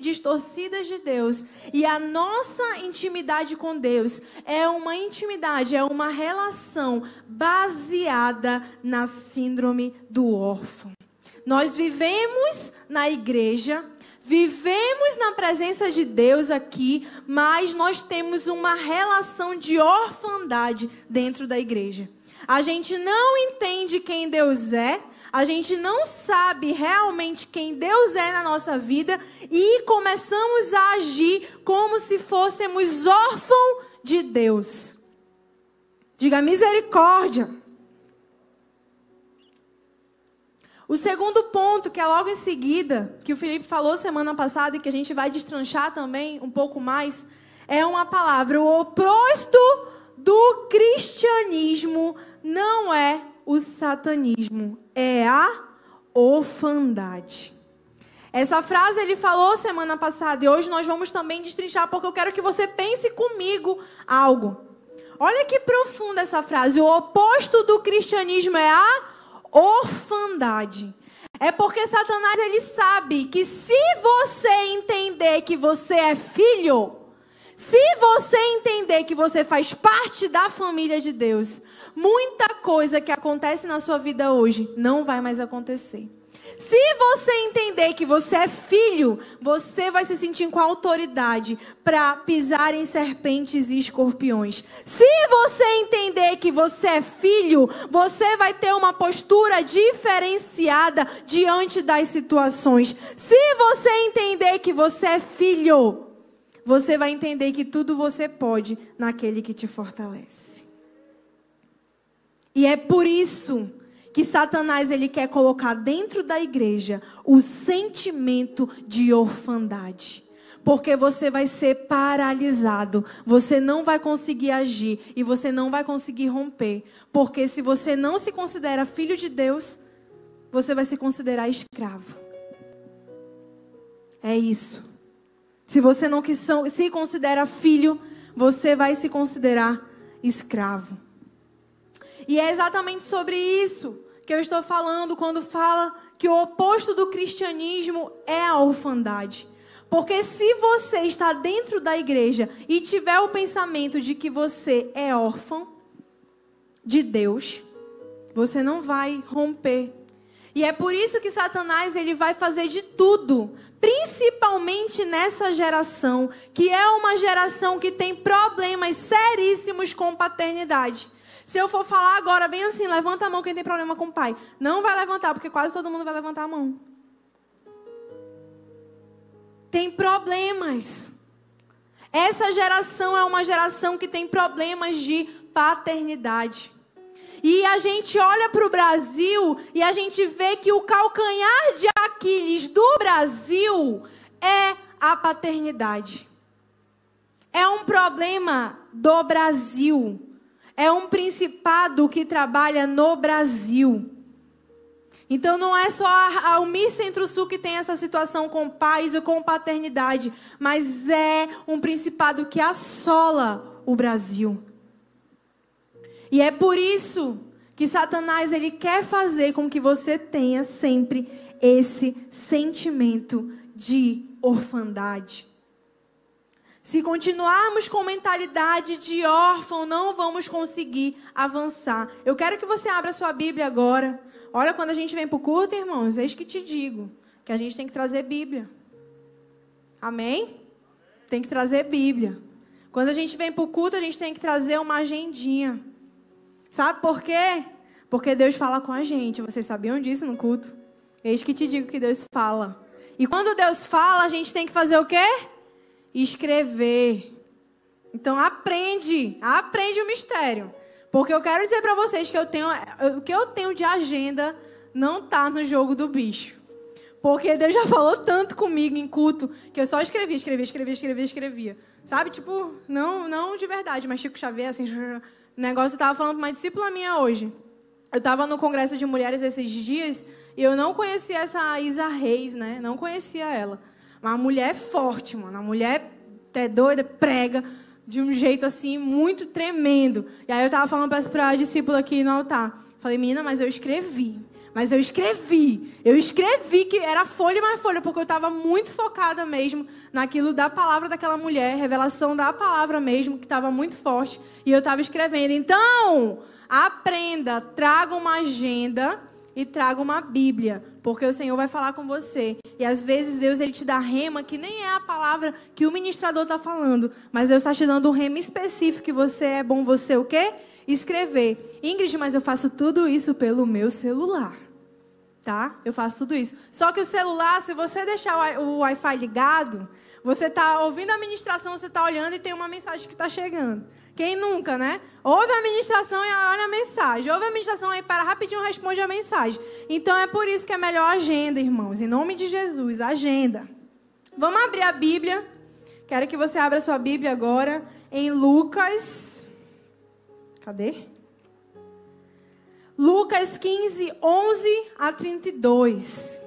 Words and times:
distorcidas 0.00 0.86
de 0.86 0.98
Deus. 0.98 1.44
E 1.72 1.84
a 1.84 1.98
nossa 1.98 2.78
intimidade 2.78 3.56
com 3.56 3.76
Deus 3.76 4.20
é 4.46 4.66
uma 4.68 4.96
intimidade, 4.96 5.76
é 5.76 5.84
uma 5.84 6.08
relação 6.08 7.02
baseada 7.26 8.62
na 8.82 9.06
síndrome 9.06 9.94
do 10.08 10.34
órfão. 10.34 10.92
Nós 11.44 11.76
vivemos 11.76 12.72
na 12.88 13.10
igreja, 13.10 13.84
vivemos 14.24 15.16
na 15.18 15.32
presença 15.32 15.90
de 15.90 16.04
Deus 16.04 16.50
aqui, 16.50 17.06
mas 17.26 17.74
nós 17.74 18.00
temos 18.00 18.46
uma 18.46 18.74
relação 18.74 19.56
de 19.56 19.78
orfandade 19.78 20.88
dentro 21.08 21.46
da 21.46 21.58
igreja. 21.58 22.08
A 22.46 22.62
gente 22.62 22.96
não 22.98 23.36
entende 23.36 24.00
quem 24.00 24.28
Deus 24.28 24.72
é, 24.72 25.00
a 25.32 25.46
gente 25.46 25.76
não 25.78 26.04
sabe 26.04 26.72
realmente 26.72 27.46
quem 27.46 27.74
Deus 27.74 28.14
é 28.14 28.32
na 28.32 28.42
nossa 28.42 28.78
vida 28.78 29.18
e 29.50 29.80
começamos 29.82 30.74
a 30.74 30.92
agir 30.96 31.60
como 31.64 31.98
se 31.98 32.18
fôssemos 32.18 33.06
órfãos 33.06 33.86
de 34.04 34.22
Deus. 34.22 34.94
Diga 36.18 36.42
misericórdia. 36.42 37.48
O 40.86 40.98
segundo 40.98 41.44
ponto, 41.44 41.90
que 41.90 41.98
é 41.98 42.06
logo 42.06 42.28
em 42.28 42.34
seguida, 42.34 43.18
que 43.24 43.32
o 43.32 43.36
Felipe 43.36 43.66
falou 43.66 43.96
semana 43.96 44.34
passada 44.34 44.76
e 44.76 44.80
que 44.80 44.88
a 44.90 44.92
gente 44.92 45.14
vai 45.14 45.30
destranchar 45.30 45.94
também 45.94 46.38
um 46.42 46.50
pouco 46.50 46.78
mais, 46.78 47.26
é 47.66 47.86
uma 47.86 48.04
palavra. 48.04 48.60
O 48.60 48.80
oposto 48.80 49.58
do 50.18 50.68
cristianismo 50.68 52.14
não 52.44 52.92
é 52.92 53.31
o 53.44 53.58
satanismo, 53.58 54.78
é 54.94 55.26
a 55.26 55.64
orfandade. 56.14 57.52
Essa 58.32 58.62
frase 58.62 59.00
ele 59.00 59.14
falou 59.14 59.58
semana 59.58 59.96
passada 59.96 60.44
e 60.44 60.48
hoje 60.48 60.70
nós 60.70 60.86
vamos 60.86 61.10
também 61.10 61.42
destrinchar 61.42 61.88
porque 61.88 62.06
eu 62.06 62.12
quero 62.12 62.32
que 62.32 62.40
você 62.40 62.66
pense 62.66 63.10
comigo 63.10 63.78
algo. 64.06 64.56
Olha 65.18 65.44
que 65.44 65.60
profunda 65.60 66.22
essa 66.22 66.42
frase. 66.42 66.80
O 66.80 66.86
oposto 66.86 67.62
do 67.64 67.80
cristianismo 67.80 68.56
é 68.56 68.70
a 68.70 69.02
orfandade. 69.52 70.92
É 71.38 71.52
porque 71.52 71.86
Satanás 71.86 72.38
ele 72.38 72.60
sabe 72.60 73.24
que 73.24 73.44
se 73.44 73.76
você 74.02 74.48
entender 74.48 75.42
que 75.42 75.56
você 75.56 75.94
é 75.94 76.14
filho, 76.14 77.01
se 77.62 77.78
você 78.00 78.36
entender 78.36 79.04
que 79.04 79.14
você 79.14 79.44
faz 79.44 79.72
parte 79.72 80.26
da 80.26 80.50
família 80.50 81.00
de 81.00 81.12
Deus, 81.12 81.60
muita 81.94 82.48
coisa 82.48 83.00
que 83.00 83.12
acontece 83.12 83.68
na 83.68 83.78
sua 83.78 83.98
vida 83.98 84.32
hoje 84.32 84.68
não 84.76 85.04
vai 85.04 85.20
mais 85.20 85.38
acontecer. 85.38 86.08
Se 86.58 86.76
você 86.98 87.30
entender 87.44 87.94
que 87.94 88.04
você 88.04 88.34
é 88.34 88.48
filho, 88.48 89.16
você 89.40 89.92
vai 89.92 90.04
se 90.04 90.16
sentir 90.16 90.50
com 90.50 90.58
autoridade 90.58 91.56
para 91.84 92.16
pisar 92.16 92.74
em 92.74 92.84
serpentes 92.84 93.70
e 93.70 93.78
escorpiões. 93.78 94.64
Se 94.84 95.06
você 95.28 95.64
entender 95.82 96.38
que 96.38 96.50
você 96.50 96.88
é 96.88 97.00
filho, 97.00 97.70
você 97.88 98.36
vai 98.38 98.52
ter 98.52 98.74
uma 98.74 98.92
postura 98.92 99.62
diferenciada 99.62 101.06
diante 101.24 101.80
das 101.80 102.08
situações. 102.08 102.92
Se 103.16 103.54
você 103.54 103.90
entender 104.06 104.58
que 104.58 104.72
você 104.72 105.06
é 105.06 105.20
filho, 105.20 106.01
você 106.64 106.96
vai 106.96 107.10
entender 107.10 107.52
que 107.52 107.64
tudo 107.64 107.96
você 107.96 108.28
pode 108.28 108.78
naquele 108.98 109.42
que 109.42 109.54
te 109.54 109.66
fortalece. 109.66 110.64
E 112.54 112.66
é 112.66 112.76
por 112.76 113.06
isso 113.06 113.70
que 114.12 114.24
Satanás 114.24 114.90
ele 114.90 115.08
quer 115.08 115.28
colocar 115.28 115.74
dentro 115.74 116.22
da 116.22 116.40
igreja 116.40 117.00
o 117.24 117.40
sentimento 117.40 118.68
de 118.86 119.12
orfandade. 119.12 120.22
Porque 120.64 120.94
você 120.94 121.28
vai 121.28 121.48
ser 121.48 121.86
paralisado, 121.86 123.04
você 123.26 123.58
não 123.58 123.82
vai 123.82 123.98
conseguir 123.98 124.52
agir 124.52 125.00
e 125.16 125.22
você 125.22 125.50
não 125.50 125.70
vai 125.70 125.82
conseguir 125.82 126.28
romper. 126.28 126.84
Porque 127.12 127.48
se 127.48 127.60
você 127.60 127.96
não 127.96 128.18
se 128.18 128.30
considera 128.30 128.86
filho 128.86 129.16
de 129.16 129.28
Deus, 129.28 129.80
você 130.52 130.72
vai 130.74 130.84
se 130.84 130.96
considerar 130.96 131.48
escravo. 131.48 132.20
É 134.22 134.38
isso. 134.38 134.91
Se 135.66 135.80
você 135.80 136.08
não 136.08 136.22
se 136.70 136.90
considera 136.90 137.46
filho, 137.46 138.00
você 138.34 138.76
vai 138.76 138.94
se 138.94 139.08
considerar 139.08 139.88
escravo. 140.22 140.96
E 142.26 142.38
é 142.38 142.50
exatamente 142.50 143.04
sobre 143.04 143.36
isso 143.36 144.00
que 144.24 144.32
eu 144.32 144.40
estou 144.40 144.62
falando 144.62 145.16
quando 145.16 145.42
fala 145.42 145.94
que 146.16 146.28
o 146.28 146.42
oposto 146.42 146.94
do 146.94 147.08
cristianismo 147.08 148.12
é 148.26 148.46
a 148.46 148.58
orfandade. 148.58 149.48
Porque 149.90 150.24
se 150.24 150.54
você 150.54 151.00
está 151.00 151.32
dentro 151.32 151.80
da 151.80 151.98
igreja 151.98 152.48
e 152.68 152.80
tiver 152.80 153.18
o 153.20 153.28
pensamento 153.28 154.00
de 154.00 154.14
que 154.14 154.30
você 154.30 154.90
é 154.94 155.14
órfão 155.14 155.68
de 156.84 157.02
Deus, 157.02 157.60
você 158.34 158.62
não 158.62 158.80
vai 158.80 159.22
romper. 159.26 159.92
E 160.54 160.64
é 160.64 160.72
por 160.72 160.94
isso 160.94 161.20
que 161.20 161.30
Satanás 161.30 161.96
ele 161.96 162.14
vai 162.14 162.34
fazer 162.34 162.68
de 162.68 162.82
tudo, 162.82 163.52
principalmente 163.82 165.04
nessa 165.04 165.52
geração, 165.52 166.30
que 166.54 166.70
é 166.70 166.86
uma 166.90 167.16
geração 167.16 167.80
que 167.80 167.90
tem 167.90 168.14
problemas 168.14 168.96
seríssimos 168.96 169.92
com 169.92 170.14
paternidade. 170.14 171.08
Se 171.44 171.58
eu 171.58 171.66
for 171.66 171.84
falar 171.84 172.16
agora, 172.16 172.46
bem 172.46 172.62
assim, 172.62 172.86
levanta 172.86 173.26
a 173.26 173.30
mão 173.30 173.42
quem 173.42 173.52
tem 173.52 173.64
problema 173.64 173.96
com 173.96 174.06
o 174.06 174.12
pai. 174.12 174.36
Não 174.60 174.82
vai 174.82 174.96
levantar, 174.96 175.34
porque 175.34 175.50
quase 175.50 175.74
todo 175.74 175.90
mundo 175.90 176.04
vai 176.04 176.14
levantar 176.14 176.44
a 176.44 176.48
mão. 176.48 176.78
Tem 179.68 179.90
problemas. 179.90 181.10
Essa 182.12 182.52
geração 182.52 183.16
é 183.16 183.24
uma 183.24 183.42
geração 183.42 183.98
que 183.98 184.06
tem 184.06 184.28
problemas 184.28 184.96
de 184.98 185.24
paternidade. 185.52 186.70
E 187.42 187.64
a 187.66 187.78
gente 187.78 188.18
olha 188.18 188.48
para 188.48 188.66
o 188.66 188.70
Brasil 188.70 189.58
e 189.74 189.82
a 189.82 189.92
gente 189.92 190.26
vê 190.26 190.56
que 190.56 190.72
o 190.72 190.82
calcanhar 190.82 191.74
de 191.76 191.88
Aquiles 191.94 192.68
do 192.68 192.98
Brasil 192.98 194.02
é 194.40 194.76
a 195.00 195.16
paternidade. 195.16 196.28
É 197.52 197.66
um 197.66 197.84
problema 197.84 198.78
do 198.92 199.22
Brasil 199.24 200.32
é 200.76 200.90
um 200.90 201.08
principado 201.08 202.08
que 202.08 202.24
trabalha 202.24 202.86
no 202.86 203.16
Brasil. 203.16 204.10
Então 205.28 205.56
não 205.56 205.76
é 205.76 205.88
só 205.88 206.06
a 206.06 206.54
Almir 206.54 206.90
Centro-Sul 206.90 207.46
que 207.46 207.58
tem 207.58 207.76
essa 207.76 207.96
situação 207.96 208.48
com 208.48 208.68
pais 208.68 209.14
ou 209.14 209.22
com 209.22 209.42
paternidade, 209.42 210.32
mas 210.58 211.08
é 211.08 211.48
um 211.66 211.78
principado 211.78 212.46
que 212.46 212.60
assola 212.60 213.82
o 213.86 213.96
Brasil. 213.96 214.62
E 216.32 216.40
é 216.40 216.50
por 216.50 216.78
isso 216.78 217.44
que 217.76 217.86
Satanás 217.86 218.52
ele 218.52 218.70
quer 218.70 219.04
fazer 219.04 219.52
com 219.52 219.68
que 219.68 219.78
você 219.78 220.18
tenha 220.18 220.64
sempre 220.64 221.28
esse 221.60 222.16
sentimento 222.30 223.52
de 223.76 224.24
orfandade. 224.40 225.46
Se 226.82 227.02
continuarmos 227.02 227.86
com 227.86 228.02
mentalidade 228.02 228.96
de 228.96 229.24
órfão, 229.26 229.84
não 229.84 230.16
vamos 230.16 230.48
conseguir 230.48 231.18
avançar. 231.34 232.10
Eu 232.24 232.34
quero 232.34 232.58
que 232.58 232.64
você 232.64 232.88
abra 232.88 233.12
sua 233.12 233.32
Bíblia 233.34 233.66
agora. 233.66 234.18
Olha, 234.54 234.72
quando 234.72 234.88
a 234.88 234.94
gente 234.94 235.14
vem 235.14 235.28
para 235.28 235.36
o 235.36 235.40
culto, 235.40 235.74
irmãos, 235.74 236.16
eis 236.16 236.34
que 236.34 236.46
te 236.46 236.62
digo 236.62 237.10
que 237.44 237.52
a 237.52 237.58
gente 237.58 237.76
tem 237.76 237.86
que 237.86 237.92
trazer 237.92 238.22
Bíblia. 238.22 238.70
Amém? 240.00 240.56
Tem 241.28 241.42
que 241.42 241.48
trazer 241.48 241.84
Bíblia. 241.84 242.40
Quando 242.90 243.10
a 243.10 243.12
gente 243.12 243.36
vem 243.36 243.52
para 243.52 243.64
o 243.64 243.68
culto, 243.68 243.96
a 243.96 244.00
gente 244.00 244.18
tem 244.18 244.32
que 244.32 244.40
trazer 244.40 244.80
uma 244.80 244.96
agendinha. 244.96 245.91
Sabe 246.72 247.02
por 247.02 247.20
quê? 247.20 247.66
Porque 248.08 248.34
Deus 248.34 248.54
fala 248.56 248.80
com 248.80 248.92
a 248.92 249.02
gente. 249.02 249.42
Vocês 249.42 249.66
sabiam 249.66 250.00
disso 250.00 250.24
no 250.24 250.38
culto? 250.38 250.74
Eis 251.22 251.42
que 251.42 251.52
te 251.52 251.68
digo 251.68 251.86
que 251.86 252.00
Deus 252.00 252.24
fala. 252.32 252.84
E 253.18 253.26
quando 253.26 253.54
Deus 253.54 253.84
fala, 253.84 254.24
a 254.24 254.28
gente 254.28 254.54
tem 254.54 254.64
que 254.66 254.72
fazer 254.72 254.96
o 254.96 255.04
quê? 255.04 255.28
escrever. 256.14 257.30
Então 258.12 258.38
aprende, 258.38 259.38
aprende 259.40 260.00
o 260.00 260.06
mistério. 260.06 260.74
Porque 261.10 261.32
eu 261.32 261.42
quero 261.42 261.64
dizer 261.64 261.80
para 261.82 261.94
vocês 261.94 262.30
que 262.30 262.38
eu 262.38 262.46
tenho, 262.46 262.68
o 263.16 263.20
que 263.20 263.32
eu 263.32 263.46
tenho 263.46 263.74
de 263.74 263.84
agenda 263.84 264.56
não 264.94 265.18
está 265.18 265.48
no 265.50 265.62
jogo 265.64 265.94
do 265.94 266.08
bicho. 266.08 266.60
Porque 267.20 267.56
Deus 267.56 267.72
já 267.72 267.86
falou 267.86 268.16
tanto 268.18 268.56
comigo 268.56 268.96
em 268.96 269.06
culto 269.06 269.48
que 269.72 269.80
eu 269.80 269.86
só 269.86 270.00
escrevia, 270.00 270.36
escrevia, 270.36 270.64
escrevia, 270.64 270.94
escrevia, 270.94 271.24
escrevia. 271.24 271.78
Sabe? 272.04 272.30
Tipo, 272.30 272.74
não, 272.88 273.28
não 273.28 273.56
de 273.56 273.66
verdade, 273.66 274.08
mas 274.08 274.20
Chico 274.20 274.38
Xavier, 274.38 274.70
assim, 274.70 274.86
negócio 275.60 275.94
eu 275.94 275.98
tava 275.98 276.14
falando 276.14 276.38
para 276.38 276.46
uma 276.46 276.52
discípula 276.52 276.90
minha 276.90 277.18
hoje. 277.18 277.52
Eu 278.10 278.18
estava 278.18 278.46
no 278.46 278.58
congresso 278.58 278.96
de 278.96 279.06
mulheres 279.06 279.42
esses 279.42 279.70
dias 279.70 280.24
e 280.56 280.62
eu 280.62 280.76
não 280.76 280.92
conhecia 280.92 281.38
essa 281.38 281.80
Isa 281.80 282.08
Reis, 282.08 282.54
né? 282.54 282.78
Não 282.80 282.96
conhecia 282.96 283.46
ela. 283.46 283.80
Uma 284.22 284.36
mulher 284.36 284.74
forte, 284.74 285.36
mano. 285.36 285.52
Uma 285.58 285.62
mulher 285.62 286.10
até 286.50 286.68
doida, 286.68 287.02
prega 287.02 287.64
de 288.06 288.20
um 288.20 288.32
jeito 288.32 288.66
assim 288.66 288.98
muito 288.98 289.46
tremendo. 289.46 290.26
E 290.46 290.52
aí 290.52 290.64
eu 290.64 290.70
tava 290.70 290.86
falando 290.86 291.10
para 291.30 291.48
a 291.48 291.56
discípula 291.56 291.98
aqui 291.98 292.22
no 292.22 292.30
altar. 292.30 292.78
Falei, 292.98 293.16
menina, 293.16 293.42
mas 293.42 293.60
eu 293.60 293.66
escrevi. 293.66 294.38
Mas 294.74 294.90
eu 294.90 294.98
escrevi. 294.98 295.92
Eu 296.04 296.16
escrevi 296.16 296.86
que 296.86 296.98
era 296.98 297.24
folha 297.24 297.60
mais 297.60 297.80
folha, 297.80 298.00
porque 298.00 298.18
eu 298.18 298.24
estava 298.24 298.50
muito 298.50 298.92
focada 298.92 299.44
mesmo 299.44 299.86
naquilo 300.12 300.52
da 300.52 300.70
palavra 300.70 301.08
daquela 301.08 301.36
mulher, 301.36 301.76
revelação 301.76 302.34
da 302.34 302.52
palavra 302.52 303.00
mesmo, 303.00 303.38
que 303.38 303.44
estava 303.44 303.70
muito 303.70 303.96
forte. 303.96 304.40
E 304.64 304.72
eu 304.72 304.78
estava 304.78 305.00
escrevendo. 305.00 305.52
Então, 305.52 306.38
aprenda, 306.68 307.60
traga 307.60 308.14
uma 308.14 308.40
agenda 308.40 309.20
e 309.54 309.66
traga 309.66 310.00
uma 310.00 310.20
Bíblia, 310.20 310.82
porque 311.02 311.26
o 311.26 311.32
Senhor 311.32 311.56
vai 311.56 311.68
falar 311.68 311.92
com 311.92 312.06
você. 312.06 312.56
E 312.78 312.84
às 312.84 313.02
vezes 313.02 313.38
Deus 313.38 313.60
ele 313.60 313.72
te 313.72 313.84
dá 313.84 313.98
rema 313.98 314.42
que 314.42 314.56
nem 314.56 314.82
é 314.82 314.94
a 314.94 315.00
palavra 315.00 315.54
que 315.74 315.86
o 315.86 315.92
ministrador 315.92 316.44
está 316.44 316.58
falando, 316.58 317.12
mas 317.30 317.50
Deus 317.50 317.58
está 317.58 317.74
te 317.74 317.86
dando 317.86 318.08
um 318.08 318.12
rema 318.12 318.38
específico 318.38 319.04
que 319.04 319.12
você 319.12 319.44
é 319.44 319.62
bom 319.62 319.84
você 319.84 320.16
o 320.16 320.24
quê? 320.24 320.52
Escrever. 320.86 321.80
Ingrid, 321.82 322.16
mas 322.18 322.34
eu 322.34 322.40
faço 322.40 322.70
tudo 322.70 323.08
isso 323.08 323.34
pelo 323.34 323.66
meu 323.66 323.90
celular. 323.90 324.56
Tá? 325.42 325.80
Eu 325.84 325.92
faço 325.92 326.18
tudo 326.18 326.34
isso. 326.34 326.56
Só 326.70 326.92
que 326.92 327.00
o 327.00 327.06
celular, 327.06 327.60
se 327.62 327.74
você 327.74 328.04
deixar 328.04 328.60
o 328.60 328.78
Wi-Fi 328.78 329.16
ligado, 329.16 329.88
você 330.22 330.46
está 330.46 330.80
ouvindo 330.80 331.10
a 331.10 331.18
ministração, 331.18 331.76
você 331.76 331.86
está 331.86 332.04
olhando 332.04 332.34
e 332.34 332.38
tem 332.38 332.52
uma 332.52 332.68
mensagem 332.68 333.08
que 333.08 333.14
está 333.14 333.28
chegando. 333.28 333.84
Quem 334.14 334.36
nunca, 334.36 334.78
né? 334.78 335.00
Ouve 335.24 335.50
a 335.50 335.62
ministração 335.62 336.24
e 336.24 336.28
olha 336.28 336.64
a 336.64 336.68
mensagem. 336.68 337.32
Ouve 337.32 337.46
a 337.46 337.50
ministração 337.50 337.92
e 337.94 338.02
para 338.02 338.22
rapidinho 338.22 338.62
responde 338.62 339.00
a 339.00 339.08
mensagem. 339.08 339.60
Então 339.88 340.16
é 340.16 340.26
por 340.26 340.46
isso 340.46 340.66
que 340.66 340.72
é 340.72 340.78
melhor 340.78 341.10
agenda, 341.10 341.58
irmãos. 341.58 342.00
Em 342.00 342.06
nome 342.06 342.34
de 342.34 342.46
Jesus, 342.46 343.00
agenda. 343.00 343.68
Vamos 344.36 344.62
abrir 344.62 344.82
a 344.82 344.92
Bíblia. 344.92 345.44
Quero 346.06 346.28
que 346.28 346.36
você 346.36 346.58
abra 346.58 346.80
sua 346.80 346.98
Bíblia 346.98 347.32
agora 347.32 347.84
em 348.10 348.30
Lucas 348.30 349.46
Cadê? 350.64 350.94
Lucas 352.96 353.58
15, 353.58 354.12
11 354.22 354.84
a 354.96 355.12
32. 355.12 356.40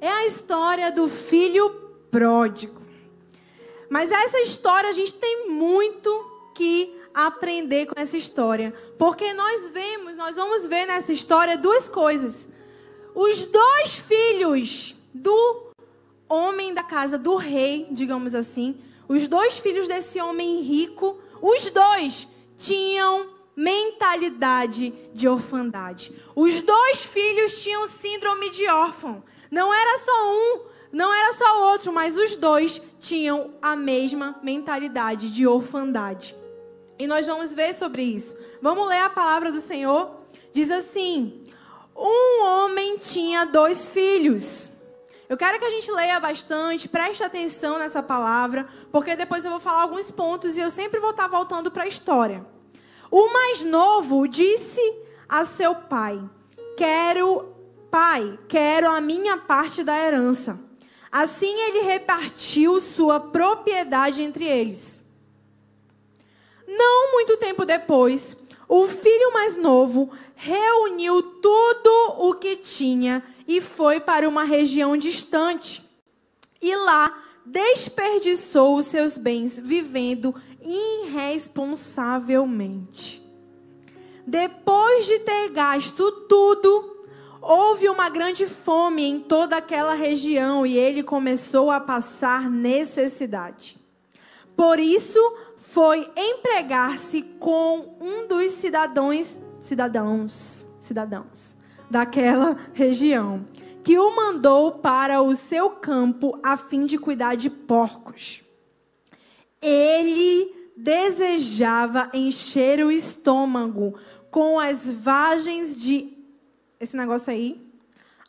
É 0.00 0.08
a 0.08 0.26
história 0.26 0.92
do 0.92 1.08
filho 1.08 1.70
pródigo. 2.10 2.82
Mas 3.88 4.12
essa 4.12 4.38
história 4.40 4.90
a 4.90 4.92
gente 4.92 5.14
tem 5.14 5.48
muito 5.48 6.10
que 6.54 6.94
aprender 7.14 7.86
com 7.86 7.98
essa 7.98 8.18
história. 8.18 8.74
Porque 8.98 9.32
nós 9.32 9.68
vemos, 9.68 10.18
nós 10.18 10.36
vamos 10.36 10.66
ver 10.66 10.86
nessa 10.86 11.12
história 11.12 11.56
duas 11.56 11.88
coisas. 11.88 12.50
Os 13.14 13.46
dois 13.46 13.98
filhos 13.98 14.94
do 15.14 15.72
homem 16.28 16.74
da 16.74 16.82
casa 16.82 17.16
do 17.16 17.36
rei, 17.36 17.88
digamos 17.90 18.34
assim, 18.34 18.78
os 19.08 19.26
dois 19.26 19.56
filhos 19.58 19.88
desse 19.88 20.20
homem 20.20 20.60
rico, 20.60 21.18
os 21.40 21.70
dois 21.70 22.28
tinham 22.58 23.37
mentalidade 23.58 24.94
de 25.12 25.26
orfandade. 25.26 26.12
Os 26.36 26.60
dois 26.60 27.04
filhos 27.04 27.60
tinham 27.60 27.88
síndrome 27.88 28.50
de 28.50 28.68
órfão. 28.68 29.20
Não 29.50 29.74
era 29.74 29.98
só 29.98 30.12
um, 30.30 30.60
não 30.92 31.12
era 31.12 31.32
só 31.32 31.58
o 31.58 31.70
outro, 31.72 31.92
mas 31.92 32.16
os 32.16 32.36
dois 32.36 32.80
tinham 33.00 33.52
a 33.60 33.74
mesma 33.74 34.38
mentalidade 34.44 35.28
de 35.32 35.44
orfandade. 35.44 36.36
E 36.96 37.08
nós 37.08 37.26
vamos 37.26 37.52
ver 37.52 37.76
sobre 37.76 38.02
isso. 38.02 38.38
Vamos 38.62 38.86
ler 38.86 39.00
a 39.00 39.10
palavra 39.10 39.50
do 39.50 39.60
Senhor. 39.60 40.08
Diz 40.52 40.70
assim: 40.70 41.42
Um 41.96 42.44
homem 42.44 42.96
tinha 42.98 43.44
dois 43.44 43.88
filhos. 43.88 44.70
Eu 45.28 45.36
quero 45.36 45.58
que 45.58 45.64
a 45.64 45.70
gente 45.70 45.90
leia 45.90 46.20
bastante, 46.20 46.88
preste 46.88 47.24
atenção 47.24 47.76
nessa 47.80 48.02
palavra, 48.04 48.68
porque 48.92 49.16
depois 49.16 49.44
eu 49.44 49.50
vou 49.50 49.60
falar 49.60 49.82
alguns 49.82 50.12
pontos 50.12 50.56
e 50.56 50.60
eu 50.60 50.70
sempre 50.70 51.00
vou 51.00 51.10
estar 51.10 51.26
voltando 51.26 51.72
para 51.72 51.82
a 51.82 51.88
história. 51.88 52.46
O 53.10 53.32
mais 53.32 53.64
novo 53.64 54.26
disse 54.26 54.80
a 55.28 55.44
seu 55.44 55.74
pai: 55.74 56.20
Quero, 56.76 57.54
pai, 57.90 58.38
quero 58.48 58.90
a 58.90 59.00
minha 59.00 59.36
parte 59.36 59.82
da 59.82 59.96
herança. 59.96 60.60
Assim 61.10 61.58
ele 61.60 61.80
repartiu 61.80 62.80
sua 62.80 63.18
propriedade 63.18 64.22
entre 64.22 64.44
eles. 64.44 65.04
Não 66.66 67.12
muito 67.12 67.36
tempo 67.38 67.64
depois, 67.64 68.36
o 68.68 68.86
filho 68.86 69.32
mais 69.32 69.56
novo 69.56 70.10
reuniu 70.36 71.22
tudo 71.22 71.90
o 72.18 72.34
que 72.34 72.56
tinha 72.56 73.24
e 73.46 73.62
foi 73.62 73.98
para 73.98 74.28
uma 74.28 74.44
região 74.44 74.94
distante. 74.96 75.82
E 76.60 76.76
lá 76.76 77.24
desperdiçou 77.46 78.76
os 78.76 78.86
seus 78.86 79.16
bens 79.16 79.58
vivendo 79.58 80.34
irresponsavelmente. 80.60 83.22
Depois 84.26 85.06
de 85.06 85.20
ter 85.20 85.50
gasto 85.50 86.10
tudo, 86.28 87.06
houve 87.40 87.88
uma 87.88 88.10
grande 88.10 88.46
fome 88.46 89.04
em 89.04 89.20
toda 89.20 89.56
aquela 89.56 89.94
região 89.94 90.66
e 90.66 90.76
ele 90.76 91.02
começou 91.02 91.70
a 91.70 91.80
passar 91.80 92.50
necessidade. 92.50 93.78
Por 94.56 94.78
isso, 94.78 95.18
foi 95.56 96.06
empregar-se 96.16 97.22
com 97.38 97.96
um 98.00 98.26
dos 98.26 98.52
cidadãos, 98.52 99.38
cidadãos, 99.62 100.66
cidadãos 100.80 101.56
daquela 101.90 102.56
região, 102.74 103.46
que 103.82 103.98
o 103.98 104.14
mandou 104.14 104.72
para 104.72 105.22
o 105.22 105.34
seu 105.34 105.70
campo 105.70 106.38
a 106.42 106.56
fim 106.56 106.84
de 106.84 106.98
cuidar 106.98 107.34
de 107.34 107.48
porcos. 107.48 108.42
Ele 109.60 110.72
desejava 110.76 112.10
encher 112.14 112.84
o 112.84 112.90
estômago 112.90 113.94
com 114.30 114.58
as 114.58 114.90
vagens 114.90 115.76
de 115.76 116.18
esse 116.80 116.96
negócio 116.96 117.32
aí, 117.32 117.60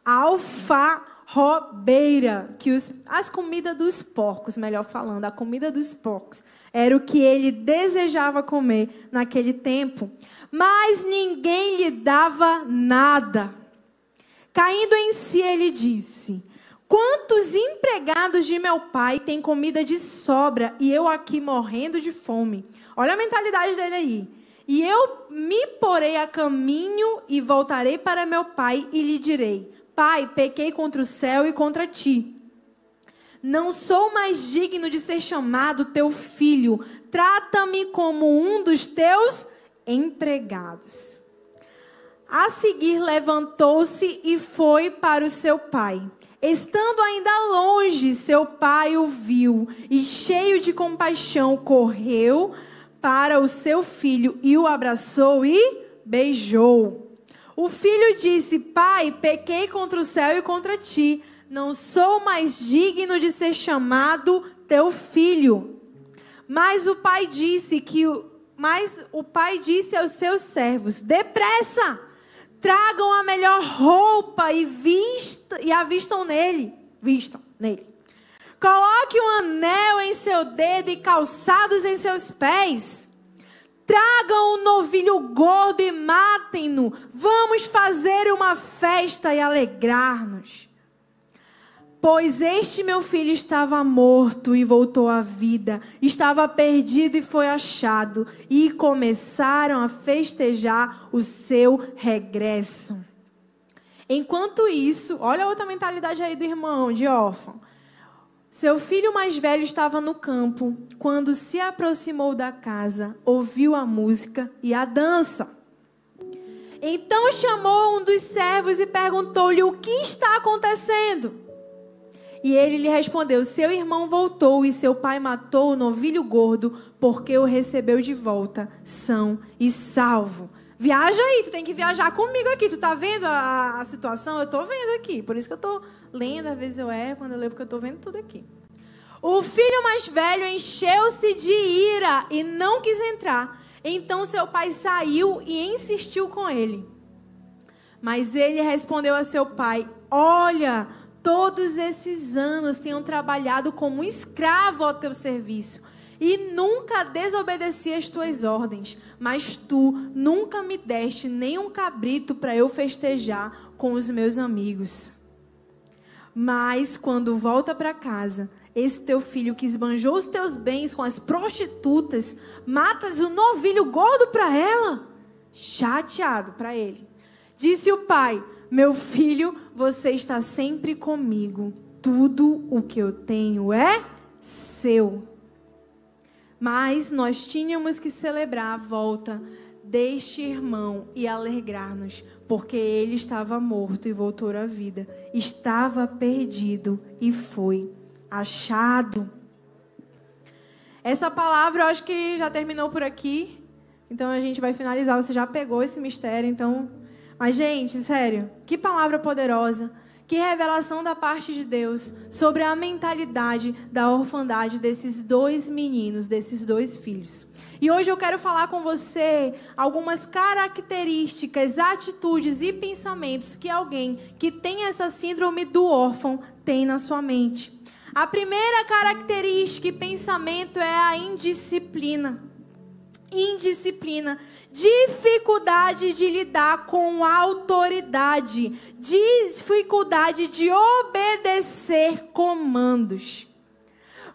alfarrobeira, 0.04 2.50
que 2.58 2.72
os, 2.72 2.92
as 3.06 3.30
comidas 3.30 3.78
dos 3.78 4.02
porcos, 4.02 4.58
melhor 4.58 4.84
falando, 4.84 5.26
a 5.26 5.32
comida 5.32 5.72
dos 5.72 5.94
porcos, 5.94 6.44
era 6.74 6.98
o 6.98 7.02
que 7.02 7.20
ele 7.20 7.52
desejava 7.52 8.42
comer 8.42 9.08
naquele 9.12 9.54
tempo, 9.54 10.10
mas 10.52 11.06
ninguém 11.06 11.78
lhe 11.78 11.92
dava 11.92 12.66
nada. 12.66 13.54
Caindo 14.52 14.96
em 14.96 15.14
si, 15.14 15.40
ele 15.42 15.70
disse: 15.70 16.44
Quantos 16.90 17.54
empregados 17.54 18.48
de 18.48 18.58
meu 18.58 18.80
pai 18.80 19.20
têm 19.20 19.40
comida 19.40 19.86
de 19.86 20.00
sobra 20.00 20.76
e 20.80 20.92
eu 20.92 21.08
aqui 21.08 21.40
morrendo 21.40 22.02
de 22.02 22.12
fome? 22.12 22.66
Olha 22.98 23.14
a 23.14 23.16
mentalidade 23.16 23.76
dele 23.76 23.94
aí. 23.94 24.28
E 24.68 24.84
eu 24.84 25.28
me 25.30 25.68
porei 25.80 26.18
a 26.18 26.26
caminho 26.26 27.22
e 27.30 27.40
voltarei 27.42 28.00
para 28.00 28.26
meu 28.26 28.44
pai 28.44 28.90
e 28.92 29.04
lhe 29.04 29.20
direi: 29.20 29.72
Pai, 29.96 30.32
pequei 30.34 30.72
contra 30.72 31.00
o 31.00 31.06
céu 31.06 31.46
e 31.46 31.54
contra 31.54 31.86
ti. 31.86 32.36
Não 33.42 33.72
sou 33.72 34.12
mais 34.12 34.50
digno 34.52 34.90
de 34.90 35.00
ser 35.00 35.22
chamado 35.22 35.86
teu 35.86 36.10
filho. 36.10 36.80
Trata-me 37.12 37.86
como 37.86 38.28
um 38.28 38.64
dos 38.64 38.88
teus 38.88 39.48
empregados. 39.86 41.22
A 42.28 42.50
seguir 42.50 43.00
levantou-se 43.00 44.22
e 44.24 44.40
foi 44.40 44.90
para 44.90 45.24
o 45.24 45.30
seu 45.30 45.60
pai. 45.60 46.02
Estando 46.42 47.02
ainda 47.02 47.48
longe, 47.50 48.16
seu 48.16 48.46
pai 48.46 48.96
o 48.96 49.08
viu 49.08 49.68
e, 49.90 50.02
cheio 50.02 50.62
de 50.62 50.72
compaixão, 50.72 51.58
correu 51.58 52.54
para 53.02 53.40
o 53.40 53.48
seu 53.48 53.84
filho 53.84 54.38
e 54.42 54.58
o 54.58 54.66
abraçou 54.66 55.46
e 55.46 55.86
beijou. 56.06 57.14
O 57.58 57.68
filho 57.70 58.16
disse: 58.16 58.60
Pai, 58.60 59.12
pequei 59.12 59.68
contra 59.68 60.00
o 60.00 60.06
céu 60.06 60.38
e 60.38 60.42
contra 60.42 60.78
ti. 60.78 61.22
Não 61.50 61.74
sou 61.74 62.22
mais 62.22 62.60
digno 62.70 63.20
de 63.20 63.32
ser 63.32 63.54
chamado 63.54 64.42
teu 64.66 64.92
filho. 64.92 65.82
Mas 66.48 66.88
o 66.88 66.96
pai 66.96 67.28
disse 67.28 67.82
que 67.82 68.06
mas 68.56 69.06
o 69.12 69.24
pai 69.24 69.58
disse 69.58 69.96
aos 69.96 70.12
seus 70.12 70.42
servos: 70.42 71.02
Depressa! 71.02 72.00
Tragam 72.62 73.12
a 73.14 73.24
melhor 73.24 73.64
roupa 73.64 74.52
e, 74.52 74.66
vista, 74.66 75.60
e 75.62 75.72
vistam 75.86 76.24
nele. 76.24 76.74
Vistam 77.02 77.42
nele. 77.60 77.86
Coloque 78.60 79.20
um 79.20 79.30
anel 79.40 80.02
em 80.02 80.14
seu 80.14 80.46
dedo 80.46 80.90
e 80.90 80.98
calçados 80.98 81.86
em 81.86 81.98
seus 81.98 82.30
pés. 82.30 83.08
Tragam 83.88 84.54
um 84.54 84.64
novilho 84.64 85.20
gordo 85.30 85.82
e 85.82 85.92
matem-no. 85.92 86.94
Vamos 87.14 87.66
fazer 87.66 88.32
uma 88.32 88.56
festa 88.56 89.34
e 89.34 89.40
alegrar-nos. 89.42 90.69
Pois 92.02 92.40
este 92.40 92.82
meu 92.82 93.02
filho 93.02 93.32
estava 93.32 93.84
morto 93.84 94.56
e 94.56 94.64
voltou 94.64 95.10
à 95.10 95.22
vida, 95.22 95.82
estava 96.02 96.48
perdido 96.48 97.18
e 97.18 97.22
foi 97.22 97.50
achado, 97.50 98.26
e 98.50 98.72
começaram 98.72 99.82
a 99.82 99.90
festejar 99.90 101.10
o 101.12 101.22
seu 101.22 101.78
regresso. 101.98 103.06
Enquanto 104.08 104.66
isso, 104.68 105.18
olha 105.20 105.44
a 105.44 105.48
outra 105.48 105.66
mentalidade 105.66 106.24
aí 106.24 106.38
do 106.38 106.44
irmão, 106.44 106.92
de 106.92 107.06
órfão. 107.06 107.60
Seu 108.50 108.80
filho 108.80 109.14
mais 109.14 109.38
velho 109.38 109.62
estava 109.62 110.00
no 110.00 110.16
campo 110.16 110.76
quando 110.98 111.36
se 111.36 111.60
aproximou 111.60 112.34
da 112.34 112.52
casa, 112.52 113.16
ouviu 113.26 113.76
a 113.76 113.86
música 113.86 114.50
e 114.64 114.74
a 114.74 114.86
dança. 114.86 115.52
Então 116.82 117.32
chamou 117.34 117.98
um 117.98 118.06
dos 118.06 118.22
servos 118.22 118.80
e 118.80 118.86
perguntou-lhe 118.86 119.62
o 119.62 119.74
que 119.74 119.92
está 120.02 120.38
acontecendo. 120.38 121.49
E 122.44 122.56
ele 122.56 122.78
lhe 122.78 122.90
respondeu: 122.90 123.44
Seu 123.44 123.72
irmão 123.72 124.10
voltou 124.10 124.64
e 124.64 124.72
seu 124.72 124.96
pai 124.96 125.20
matou 125.20 125.72
o 125.72 125.76
novilho 125.76 126.24
gordo, 126.24 126.74
porque 127.00 127.38
o 127.38 127.46
recebeu 127.46 128.02
de 128.02 128.14
volta, 128.14 128.70
são 128.84 129.40
e 129.60 129.72
salvo. 129.72 130.50
Viaja 130.78 131.22
aí, 131.22 131.44
tu 131.44 131.52
tem 131.52 131.64
que 131.64 131.74
viajar 131.74 132.10
comigo 132.12 132.48
aqui. 132.50 132.70
Tu 132.70 132.78
tá 132.78 132.96
vendo 132.96 133.26
a, 133.26 133.82
a 133.82 133.86
situação? 133.86 134.40
Eu 134.40 134.48
tô 134.48 134.66
vendo 134.66 134.96
aqui. 134.96 135.22
Por 135.22 135.36
isso 135.36 135.48
que 135.48 135.54
eu 135.54 135.58
tô 135.58 135.82
lendo, 136.14 136.48
às 136.48 136.58
vezes 136.58 136.80
eu 136.80 136.90
erro 136.90 137.18
quando 137.18 137.34
eu 137.34 137.38
leio, 137.38 137.52
porque 137.52 137.64
eu 137.64 137.68
tô 137.68 137.80
vendo 137.80 138.00
tudo 138.00 138.18
aqui. 138.18 138.46
O 139.22 139.44
filho 139.44 139.84
mais 139.84 140.08
velho 140.08 140.46
encheu-se 140.46 141.34
de 141.34 141.52
ira 141.52 142.26
e 142.30 142.44
não 142.44 142.82
quis 142.82 142.98
entrar. 143.02 143.62
Então 143.84 144.26
seu 144.26 144.48
pai 144.48 144.72
saiu 144.72 145.42
e 145.42 145.68
insistiu 145.68 146.30
com 146.30 146.50
ele. 146.50 146.88
Mas 148.02 148.34
ele 148.34 148.62
respondeu 148.62 149.14
a 149.16 149.26
seu 149.26 149.46
pai: 149.46 149.86
Olha, 150.10 150.88
todos 151.24 151.78
esses 151.78 152.38
anos 152.38 152.80
tenho 152.80 153.02
trabalhado 153.02 153.72
como 153.72 154.04
escravo 154.04 154.84
ao 154.84 154.94
teu 154.94 155.14
serviço 155.14 155.82
e 156.20 156.52
nunca 156.54 157.04
desobedeci 157.04 157.94
as 157.94 158.10
tuas 158.10 158.44
ordens, 158.44 158.98
mas 159.20 159.56
tu 159.56 159.92
nunca 160.14 160.62
me 160.62 160.78
deste 160.78 161.30
nem 161.30 161.58
um 161.58 161.70
cabrito 161.70 162.36
para 162.36 162.56
eu 162.56 162.68
festejar 162.68 163.72
com 163.78 163.94
os 163.94 164.10
meus 164.10 164.38
amigos. 164.38 165.14
Mas 166.36 166.98
quando 166.98 167.38
volta 167.38 167.74
para 167.74 167.94
casa, 167.94 168.50
esse 168.76 169.02
teu 169.02 169.20
filho 169.20 169.56
que 169.56 169.66
esbanjou 169.66 170.16
os 170.16 170.28
teus 170.28 170.56
bens 170.58 170.94
com 170.94 171.04
as 171.04 171.18
prostitutas, 171.18 172.36
matas 172.66 173.20
o 173.20 173.30
novilho 173.30 173.86
gordo 173.86 174.28
para 174.28 174.56
ela? 174.56 175.08
Chateado 175.52 176.52
para 176.54 176.76
ele. 176.76 177.08
Disse 177.58 177.92
o 177.92 178.00
pai: 178.00 178.44
Meu 178.70 178.94
filho, 178.94 179.56
você 179.80 180.12
está 180.12 180.42
sempre 180.42 180.94
comigo. 180.94 181.72
Tudo 182.02 182.68
o 182.70 182.82
que 182.82 183.00
eu 183.00 183.14
tenho 183.14 183.72
é 183.72 184.04
seu. 184.42 185.24
Mas 186.60 187.10
nós 187.10 187.48
tínhamos 187.48 187.98
que 187.98 188.12
celebrar 188.12 188.74
a 188.74 188.84
volta 188.84 189.42
deste 189.82 190.42
irmão 190.42 191.08
e 191.16 191.26
alegrar-nos, 191.26 192.22
porque 192.46 192.76
ele 192.76 193.16
estava 193.16 193.58
morto 193.58 194.10
e 194.10 194.12
voltou 194.12 194.50
à 194.50 194.66
vida, 194.66 195.08
estava 195.34 196.06
perdido 196.06 197.00
e 197.22 197.32
foi 197.32 197.90
achado. 198.30 199.32
Essa 201.02 201.32
palavra 201.32 201.84
eu 201.84 201.88
acho 201.88 202.04
que 202.04 202.38
já 202.38 202.50
terminou 202.50 202.90
por 202.90 203.02
aqui. 203.02 203.64
Então 204.12 204.30
a 204.30 204.42
gente 204.42 204.60
vai 204.60 204.74
finalizar. 204.74 205.24
Você 205.24 205.32
já 205.32 205.48
pegou 205.48 205.82
esse 205.82 206.02
mistério, 206.02 206.50
então. 206.50 206.99
Mas, 207.40 207.56
gente, 207.56 207.98
sério, 208.04 208.52
que 208.66 208.78
palavra 208.78 209.18
poderosa. 209.18 209.90
Que 210.28 210.36
revelação 210.36 211.04
da 211.04 211.16
parte 211.16 211.56
de 211.56 211.64
Deus 211.64 212.14
sobre 212.30 212.62
a 212.62 212.76
mentalidade 212.76 213.72
da 213.92 214.12
orfandade 214.12 214.78
desses 214.78 215.24
dois 215.24 215.68
meninos, 215.68 216.28
desses 216.28 216.64
dois 216.64 216.98
filhos. 216.98 217.48
E 217.82 217.90
hoje 217.90 218.12
eu 218.12 218.18
quero 218.18 218.38
falar 218.38 218.68
com 218.68 218.84
você 218.84 219.56
algumas 219.76 220.28
características, 220.28 221.80
atitudes 221.80 222.62
e 222.62 222.72
pensamentos 222.72 223.56
que 223.56 223.70
alguém 223.70 224.20
que 224.38 224.52
tem 224.52 224.86
essa 224.86 225.10
síndrome 225.10 225.66
do 225.66 225.84
órfão 225.84 226.40
tem 226.64 226.86
na 226.86 227.00
sua 227.00 227.24
mente. 227.24 227.82
A 228.14 228.28
primeira 228.28 228.86
característica 228.86 229.88
e 229.88 229.92
pensamento 229.92 230.78
é 230.78 230.96
a 230.96 231.18
indisciplina. 231.18 232.49
Indisciplina, 233.32 234.40
dificuldade 234.72 236.14
de 236.14 236.30
lidar 236.30 236.86
com 236.86 237.24
autoridade, 237.24 238.70
dificuldade 238.98 240.48
de 240.48 240.72
obedecer 240.72 242.26
comandos. 242.34 243.48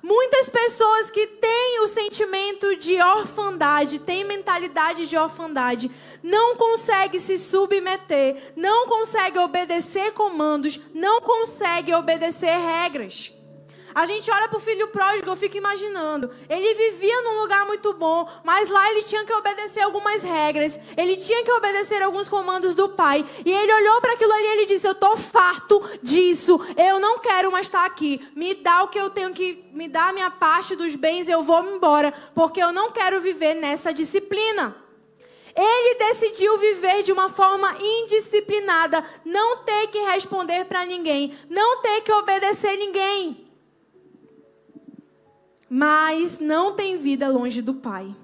Muitas 0.06 0.50
pessoas 0.50 1.10
que 1.10 1.26
têm 1.26 1.80
o 1.80 1.88
sentimento 1.88 2.76
de 2.76 3.00
orfandade, 3.00 4.00
têm 4.00 4.22
mentalidade 4.22 5.06
de 5.06 5.16
orfandade, 5.16 5.90
não 6.22 6.56
conseguem 6.56 7.18
se 7.18 7.38
submeter, 7.38 8.52
não 8.54 8.86
conseguem 8.86 9.40
obedecer 9.42 10.12
comandos, 10.12 10.78
não 10.92 11.22
conseguem 11.22 11.94
obedecer 11.94 12.54
regras. 12.54 13.32
A 13.94 14.06
gente 14.06 14.28
olha 14.28 14.48
para 14.48 14.56
o 14.56 14.60
filho 14.60 14.88
pródigo, 14.88 15.30
eu 15.30 15.36
fico 15.36 15.56
imaginando. 15.56 16.28
Ele 16.48 16.74
vivia 16.74 17.22
num 17.22 17.42
lugar 17.42 17.64
muito 17.64 17.92
bom, 17.92 18.28
mas 18.42 18.68
lá 18.68 18.90
ele 18.90 19.02
tinha 19.02 19.24
que 19.24 19.32
obedecer 19.32 19.82
algumas 19.82 20.24
regras. 20.24 20.80
Ele 20.96 21.16
tinha 21.16 21.44
que 21.44 21.52
obedecer 21.52 22.02
alguns 22.02 22.28
comandos 22.28 22.74
do 22.74 22.88
pai. 22.88 23.24
E 23.44 23.52
ele 23.52 23.72
olhou 23.72 24.00
para 24.00 24.14
aquilo 24.14 24.32
ali 24.32 24.42
e 24.42 24.52
ele 24.52 24.66
disse: 24.66 24.88
Eu 24.88 24.92
estou 24.92 25.16
farto 25.16 25.80
disso. 26.02 26.60
Eu 26.76 26.98
não 26.98 27.20
quero 27.20 27.52
mais 27.52 27.66
estar 27.66 27.84
aqui. 27.84 28.20
Me 28.34 28.54
dá 28.54 28.82
o 28.82 28.88
que 28.88 28.98
eu 28.98 29.10
tenho 29.10 29.32
que. 29.32 29.64
Me 29.72 29.86
dá 29.86 30.08
a 30.08 30.12
minha 30.12 30.30
parte 30.30 30.74
dos 30.74 30.96
bens, 30.96 31.28
eu 31.28 31.44
vou 31.44 31.64
embora. 31.64 32.12
Porque 32.34 32.60
eu 32.60 32.72
não 32.72 32.90
quero 32.90 33.20
viver 33.20 33.54
nessa 33.54 33.94
disciplina. 33.94 34.76
Ele 35.56 35.98
decidiu 35.98 36.58
viver 36.58 37.04
de 37.04 37.12
uma 37.12 37.28
forma 37.28 37.76
indisciplinada, 37.80 39.04
não 39.24 39.58
ter 39.58 39.86
que 39.86 40.00
responder 40.00 40.64
para 40.64 40.84
ninguém, 40.84 41.32
não 41.48 41.80
ter 41.80 42.00
que 42.00 42.10
obedecer 42.10 42.76
ninguém 42.76 43.43
mas 45.68 46.38
não 46.38 46.74
tem 46.74 46.96
vida 46.96 47.28
longe 47.28 47.62
do 47.62 47.74
Pai. 47.74 48.14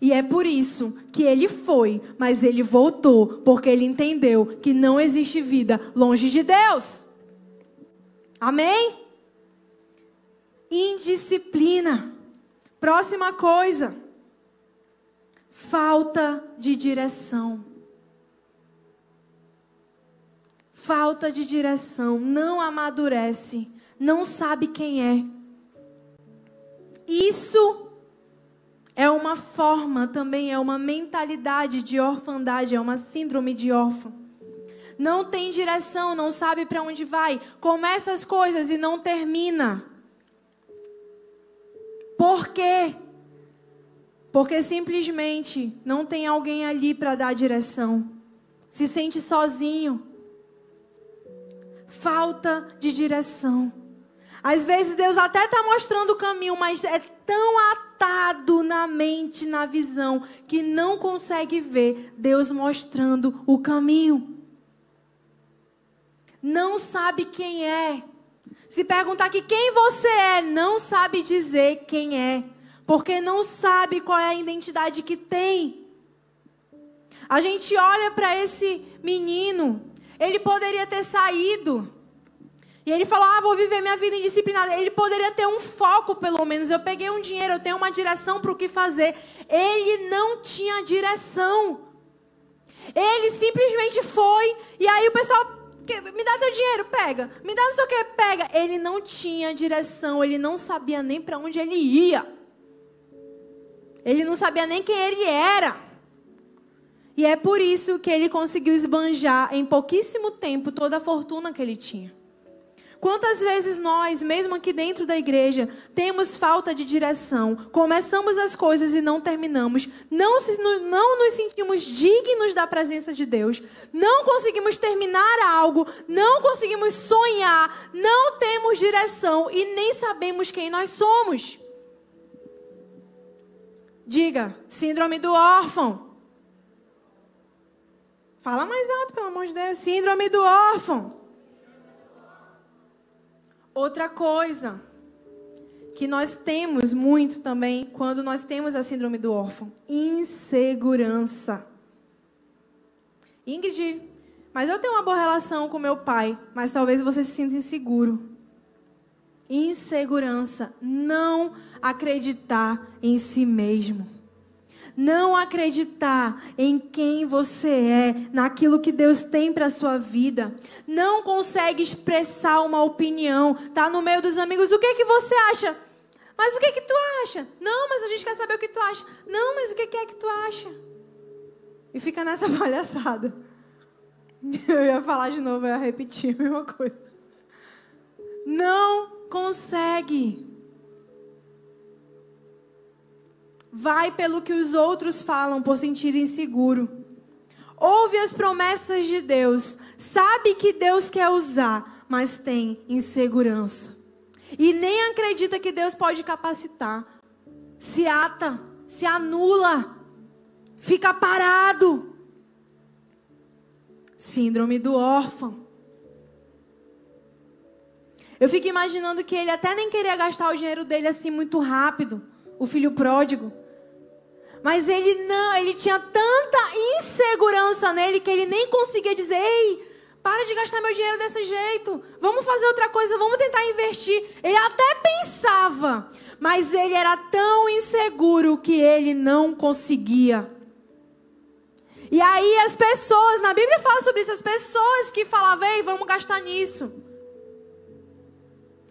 E 0.00 0.12
é 0.12 0.22
por 0.22 0.46
isso 0.46 0.96
que 1.12 1.24
ele 1.24 1.46
foi, 1.46 2.00
mas 2.16 2.42
ele 2.42 2.62
voltou, 2.62 3.26
porque 3.44 3.68
ele 3.68 3.84
entendeu 3.84 4.46
que 4.46 4.72
não 4.72 4.98
existe 4.98 5.42
vida 5.42 5.78
longe 5.94 6.30
de 6.30 6.42
Deus. 6.42 7.04
Amém? 8.40 8.96
Indisciplina. 10.70 12.14
Próxima 12.80 13.34
coisa. 13.34 13.94
Falta 15.50 16.42
de 16.58 16.74
direção. 16.74 17.62
Falta 20.72 21.30
de 21.30 21.44
direção. 21.44 22.18
Não 22.18 22.58
amadurece. 22.58 23.68
Não 23.98 24.24
sabe 24.24 24.68
quem 24.68 25.04
é. 25.04 25.39
Isso 27.10 27.88
é 28.94 29.10
uma 29.10 29.34
forma, 29.34 30.06
também 30.06 30.52
é 30.52 30.58
uma 30.60 30.78
mentalidade 30.78 31.82
de 31.82 31.98
orfandade, 31.98 32.76
é 32.76 32.80
uma 32.80 32.96
síndrome 32.96 33.52
de 33.52 33.72
órfão. 33.72 34.14
Não 34.96 35.24
tem 35.24 35.50
direção, 35.50 36.14
não 36.14 36.30
sabe 36.30 36.64
para 36.64 36.80
onde 36.80 37.04
vai, 37.04 37.40
começa 37.60 38.12
as 38.12 38.24
coisas 38.24 38.70
e 38.70 38.76
não 38.76 38.96
termina. 38.96 39.84
Por 42.16 42.46
quê? 42.48 42.94
Porque 44.30 44.62
simplesmente 44.62 45.80
não 45.84 46.06
tem 46.06 46.28
alguém 46.28 46.64
ali 46.64 46.94
para 46.94 47.16
dar 47.16 47.34
direção. 47.34 48.08
Se 48.70 48.86
sente 48.86 49.20
sozinho. 49.20 50.06
Falta 51.88 52.68
de 52.78 52.92
direção. 52.92 53.79
Às 54.42 54.64
vezes 54.64 54.94
Deus 54.94 55.18
até 55.18 55.44
está 55.44 55.62
mostrando 55.64 56.10
o 56.10 56.16
caminho, 56.16 56.56
mas 56.56 56.82
é 56.84 56.98
tão 56.98 57.72
atado 57.72 58.62
na 58.62 58.86
mente, 58.86 59.46
na 59.46 59.66
visão, 59.66 60.22
que 60.48 60.62
não 60.62 60.96
consegue 60.96 61.60
ver 61.60 62.14
Deus 62.16 62.50
mostrando 62.50 63.42
o 63.46 63.58
caminho. 63.58 64.38
Não 66.42 66.78
sabe 66.78 67.26
quem 67.26 67.66
é. 67.66 68.02
Se 68.68 68.84
perguntar 68.84 69.26
aqui 69.26 69.42
quem 69.42 69.72
você 69.72 70.08
é, 70.08 70.42
não 70.42 70.78
sabe 70.78 71.22
dizer 71.22 71.84
quem 71.86 72.18
é, 72.18 72.44
porque 72.86 73.20
não 73.20 73.42
sabe 73.42 74.00
qual 74.00 74.18
é 74.18 74.28
a 74.28 74.34
identidade 74.34 75.02
que 75.02 75.16
tem. 75.16 75.86
A 77.28 77.40
gente 77.40 77.76
olha 77.76 78.10
para 78.12 78.34
esse 78.36 78.86
menino, 79.02 79.82
ele 80.18 80.38
poderia 80.38 80.86
ter 80.86 81.04
saído 81.04 81.99
e 82.84 82.92
ele 82.92 83.04
falou: 83.04 83.24
Ah, 83.24 83.40
vou 83.40 83.56
viver 83.56 83.80
minha 83.80 83.96
vida 83.96 84.16
indisciplinada. 84.16 84.74
Ele 84.76 84.90
poderia 84.90 85.30
ter 85.32 85.46
um 85.46 85.60
foco, 85.60 86.14
pelo 86.14 86.44
menos. 86.44 86.70
Eu 86.70 86.80
peguei 86.80 87.10
um 87.10 87.20
dinheiro, 87.20 87.54
eu 87.54 87.60
tenho 87.60 87.76
uma 87.76 87.90
direção 87.90 88.40
para 88.40 88.50
o 88.50 88.56
que 88.56 88.68
fazer. 88.68 89.14
Ele 89.48 90.08
não 90.08 90.40
tinha 90.40 90.82
direção. 90.82 91.80
Ele 92.94 93.30
simplesmente 93.30 94.02
foi. 94.02 94.56
E 94.78 94.88
aí 94.88 95.08
o 95.08 95.12
pessoal 95.12 95.60
me 96.14 96.24
dá 96.24 96.38
teu 96.38 96.52
dinheiro, 96.52 96.84
pega. 96.86 97.30
Me 97.44 97.54
dá 97.54 97.62
não 97.62 97.74
sei 97.74 97.84
o 97.84 97.88
que, 97.88 98.04
pega. 98.16 98.48
Ele 98.54 98.78
não 98.78 99.00
tinha 99.00 99.54
direção, 99.54 100.24
ele 100.24 100.38
não 100.38 100.56
sabia 100.56 101.02
nem 101.02 101.20
para 101.20 101.38
onde 101.38 101.58
ele 101.58 101.74
ia. 101.74 102.26
Ele 104.04 104.24
não 104.24 104.34
sabia 104.34 104.66
nem 104.66 104.82
quem 104.82 104.96
ele 104.96 105.24
era. 105.24 105.76
E 107.16 107.26
é 107.26 107.36
por 107.36 107.60
isso 107.60 107.98
que 107.98 108.10
ele 108.10 108.30
conseguiu 108.30 108.72
esbanjar 108.72 109.54
em 109.54 109.66
pouquíssimo 109.66 110.30
tempo 110.30 110.72
toda 110.72 110.96
a 110.96 111.00
fortuna 111.00 111.52
que 111.52 111.60
ele 111.60 111.76
tinha. 111.76 112.19
Quantas 113.00 113.40
vezes 113.40 113.78
nós, 113.78 114.22
mesmo 114.22 114.54
aqui 114.54 114.74
dentro 114.74 115.06
da 115.06 115.16
igreja, 115.16 115.66
temos 115.94 116.36
falta 116.36 116.74
de 116.74 116.84
direção, 116.84 117.56
começamos 117.72 118.36
as 118.36 118.54
coisas 118.54 118.92
e 118.92 119.00
não 119.00 119.18
terminamos, 119.22 119.88
não, 120.10 120.38
se, 120.38 120.58
não 120.58 121.18
nos 121.18 121.32
sentimos 121.32 121.80
dignos 121.80 122.52
da 122.52 122.66
presença 122.66 123.14
de 123.14 123.24
Deus, 123.24 123.62
não 123.90 124.24
conseguimos 124.24 124.76
terminar 124.76 125.38
algo, 125.48 125.86
não 126.06 126.42
conseguimos 126.42 126.92
sonhar, 126.92 127.90
não 127.94 128.38
temos 128.38 128.78
direção 128.78 129.50
e 129.50 129.74
nem 129.74 129.94
sabemos 129.94 130.50
quem 130.50 130.68
nós 130.68 130.90
somos. 130.90 131.58
Diga, 134.06 134.54
síndrome 134.68 135.18
do 135.18 135.32
órfão. 135.32 136.16
Fala 138.42 138.66
mais 138.66 138.90
alto, 138.90 139.14
pelo 139.14 139.28
amor 139.28 139.46
de 139.46 139.54
Deus. 139.54 139.78
Síndrome 139.78 140.28
do 140.28 140.42
órfão. 140.42 141.19
Outra 143.74 144.08
coisa 144.08 144.80
que 145.94 146.06
nós 146.06 146.34
temos 146.34 146.92
muito 146.92 147.40
também 147.40 147.86
quando 147.92 148.22
nós 148.22 148.44
temos 148.44 148.74
a 148.74 148.82
síndrome 148.82 149.18
do 149.18 149.32
órfão: 149.32 149.72
insegurança. 149.88 151.66
Ingrid, 153.46 154.00
mas 154.52 154.68
eu 154.68 154.78
tenho 154.78 154.94
uma 154.94 155.02
boa 155.02 155.16
relação 155.16 155.68
com 155.68 155.78
meu 155.78 155.96
pai, 155.96 156.38
mas 156.54 156.70
talvez 156.70 157.00
você 157.00 157.24
se 157.24 157.32
sinta 157.32 157.54
inseguro. 157.54 158.30
Insegurança, 159.48 160.72
não 160.80 161.54
acreditar 161.82 162.96
em 163.02 163.18
si 163.18 163.44
mesmo 163.44 164.19
não 165.00 165.34
acreditar 165.34 166.44
em 166.58 166.78
quem 166.78 167.24
você 167.24 167.68
é, 167.68 168.14
naquilo 168.32 168.80
que 168.80 168.92
Deus 168.92 169.22
tem 169.22 169.50
para 169.50 169.70
sua 169.70 169.96
vida, 169.96 170.54
não 170.86 171.22
consegue 171.22 171.82
expressar 171.82 172.60
uma 172.60 172.82
opinião, 172.84 173.54
tá 173.54 173.88
no 173.88 174.02
meio 174.02 174.20
dos 174.20 174.36
amigos, 174.36 174.70
o 174.70 174.78
que 174.78 174.94
que 174.94 175.04
você 175.06 175.34
acha? 175.50 175.74
Mas 176.36 176.54
o 176.54 176.60
que 176.60 176.72
que 176.72 176.82
tu 176.82 176.94
acha? 177.22 177.48
Não, 177.60 177.88
mas 177.88 178.02
a 178.02 178.08
gente 178.08 178.24
quer 178.24 178.34
saber 178.34 178.54
o 178.54 178.58
que 178.58 178.68
tu 178.68 178.80
acha. 178.80 179.04
Não, 179.26 179.54
mas 179.54 179.72
o 179.72 179.74
que 179.74 179.86
que 179.86 179.96
é 179.96 180.06
que 180.06 180.16
tu 180.16 180.26
acha? 180.26 180.68
E 181.94 182.00
fica 182.00 182.22
nessa 182.22 182.48
palhaçada. 182.58 183.34
Eu 184.68 184.84
ia 184.84 185.02
falar 185.02 185.30
de 185.30 185.40
novo, 185.40 185.66
eu 185.66 185.70
ia 185.70 185.76
repetir 185.76 186.34
a 186.34 186.42
mesma 186.42 186.64
coisa. 186.64 186.96
Não 188.46 189.28
consegue. 189.28 190.49
Vai 193.72 194.10
pelo 194.10 194.42
que 194.42 194.52
os 194.52 194.74
outros 194.74 195.22
falam 195.22 195.62
por 195.62 195.78
sentir 195.78 196.14
inseguro. 196.14 196.88
Ouve 197.76 198.18
as 198.18 198.32
promessas 198.32 199.06
de 199.06 199.20
Deus. 199.20 199.78
Sabe 199.96 200.54
que 200.54 200.72
Deus 200.72 201.08
quer 201.08 201.28
usar, 201.30 202.04
mas 202.08 202.36
tem 202.36 202.84
insegurança. 202.88 203.96
E 204.58 204.72
nem 204.72 205.10
acredita 205.10 205.58
que 205.58 205.72
Deus 205.72 205.94
pode 205.94 206.22
capacitar. 206.22 207.06
Se 207.78 208.06
ata, 208.06 208.60
se 208.86 209.06
anula, 209.06 209.96
fica 210.76 211.14
parado. 211.14 212.14
Síndrome 214.18 214.78
do 214.78 214.94
órfão. 214.94 215.66
Eu 218.38 218.48
fico 218.48 218.66
imaginando 218.66 219.22
que 219.22 219.36
ele 219.36 219.50
até 219.50 219.74
nem 219.74 219.90
queria 219.90 220.16
gastar 220.16 220.50
o 220.50 220.56
dinheiro 220.56 220.84
dele 220.84 221.08
assim 221.08 221.30
muito 221.30 221.58
rápido, 221.58 222.22
o 222.60 222.66
filho 222.66 222.92
pródigo. 222.92 223.50
Mas 224.62 224.86
ele 224.86 225.26
não, 225.26 225.54
ele 225.56 225.72
tinha 225.72 225.98
tanta 225.98 226.58
insegurança 226.98 227.90
nele 227.94 228.20
que 228.20 228.30
ele 228.30 228.44
nem 228.44 228.68
conseguia 228.68 229.14
dizer: 229.14 229.40
"Ei, 229.42 229.88
para 230.22 230.44
de 230.44 230.54
gastar 230.54 230.82
meu 230.82 230.92
dinheiro 230.92 231.18
desse 231.18 231.42
jeito. 231.42 232.02
Vamos 232.20 232.44
fazer 232.44 232.66
outra 232.66 232.90
coisa, 232.90 233.16
vamos 233.16 233.38
tentar 233.38 233.64
investir". 233.64 234.22
Ele 234.42 234.56
até 234.56 234.94
pensava, 234.96 236.10
mas 236.38 236.74
ele 236.74 236.92
era 236.92 237.16
tão 237.16 237.70
inseguro 237.70 238.58
que 238.58 238.78
ele 238.78 239.14
não 239.14 239.54
conseguia. 239.54 240.48
E 242.12 242.20
aí 242.20 242.58
as 242.66 242.76
pessoas, 242.76 243.40
na 243.40 243.54
Bíblia 243.54 243.78
fala 243.80 244.02
sobre 244.02 244.20
isso, 244.20 244.32
as 244.32 244.42
pessoas 244.42 245.10
que 245.10 245.24
falavam: 245.24 245.66
"Ei, 245.66 245.82
vamos 245.82 246.06
gastar 246.06 246.40
nisso". 246.42 246.92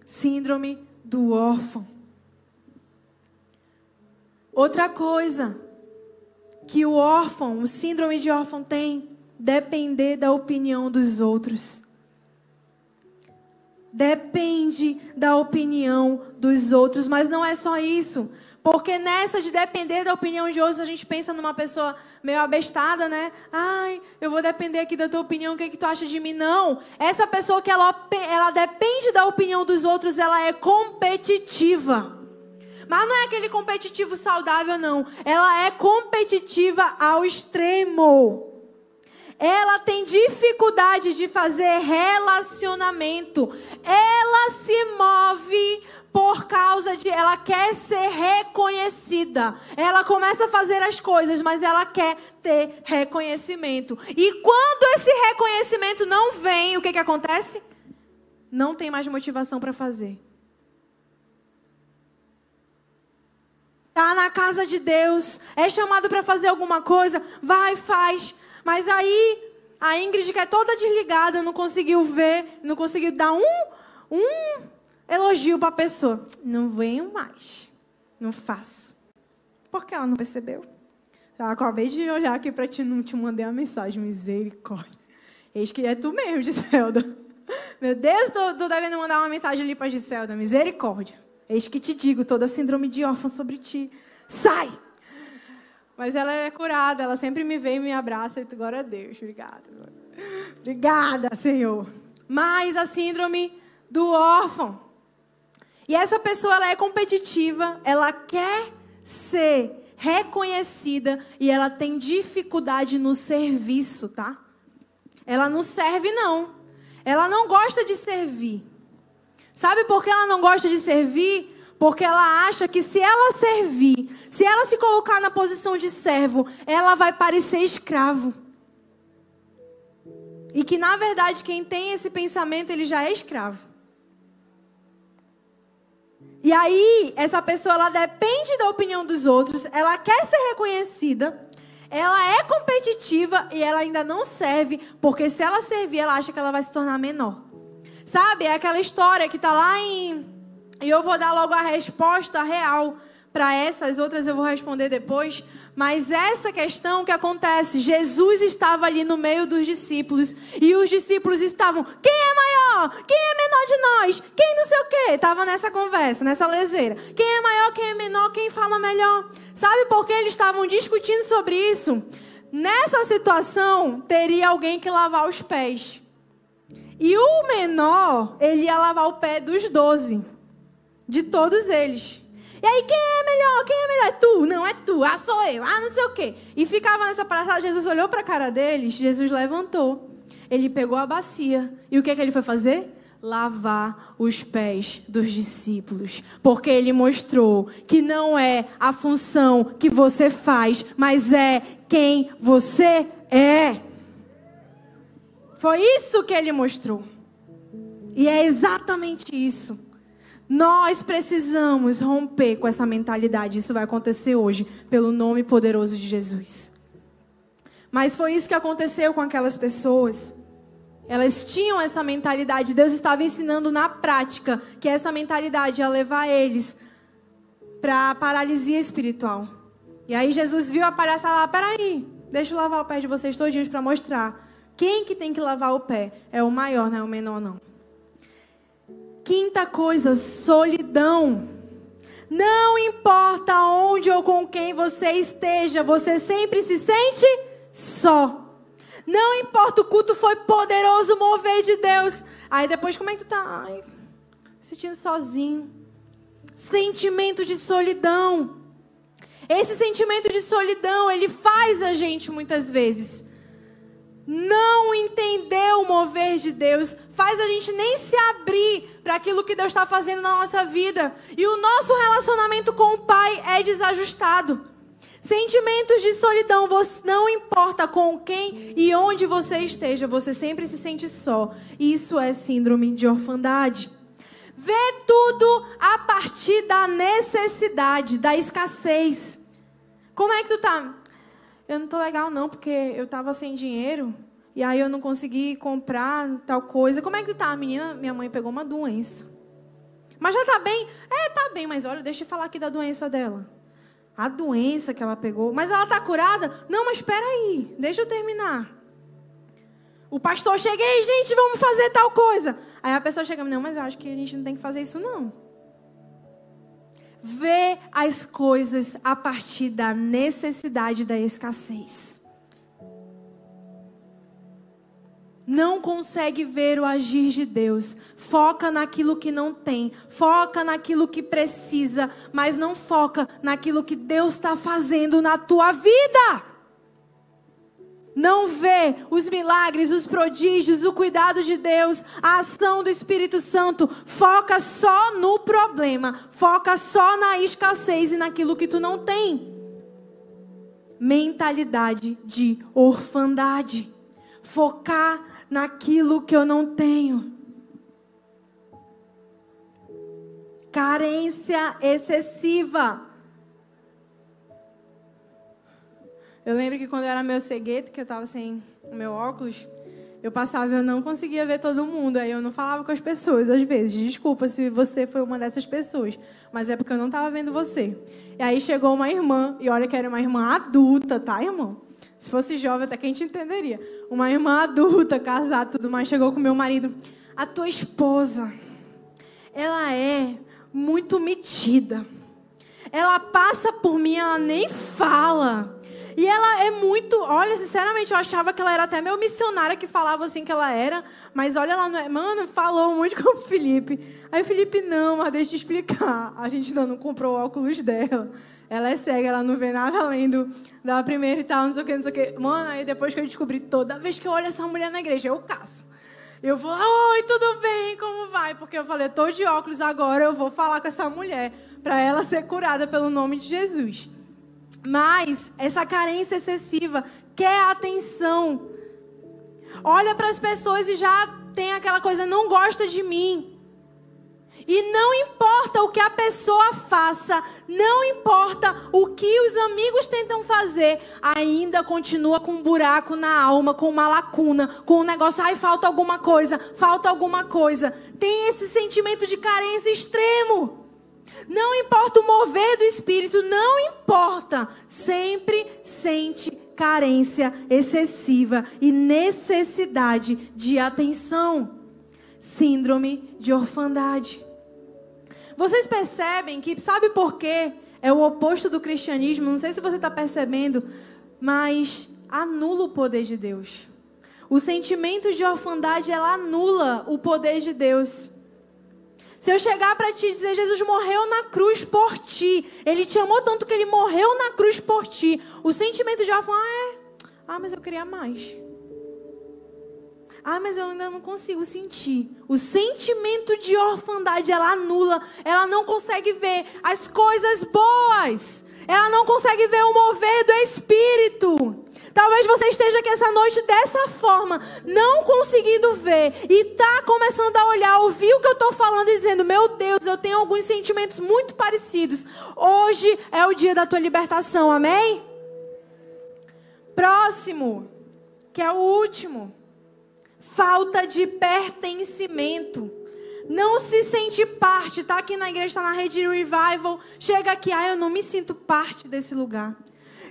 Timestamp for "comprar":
295.55-296.27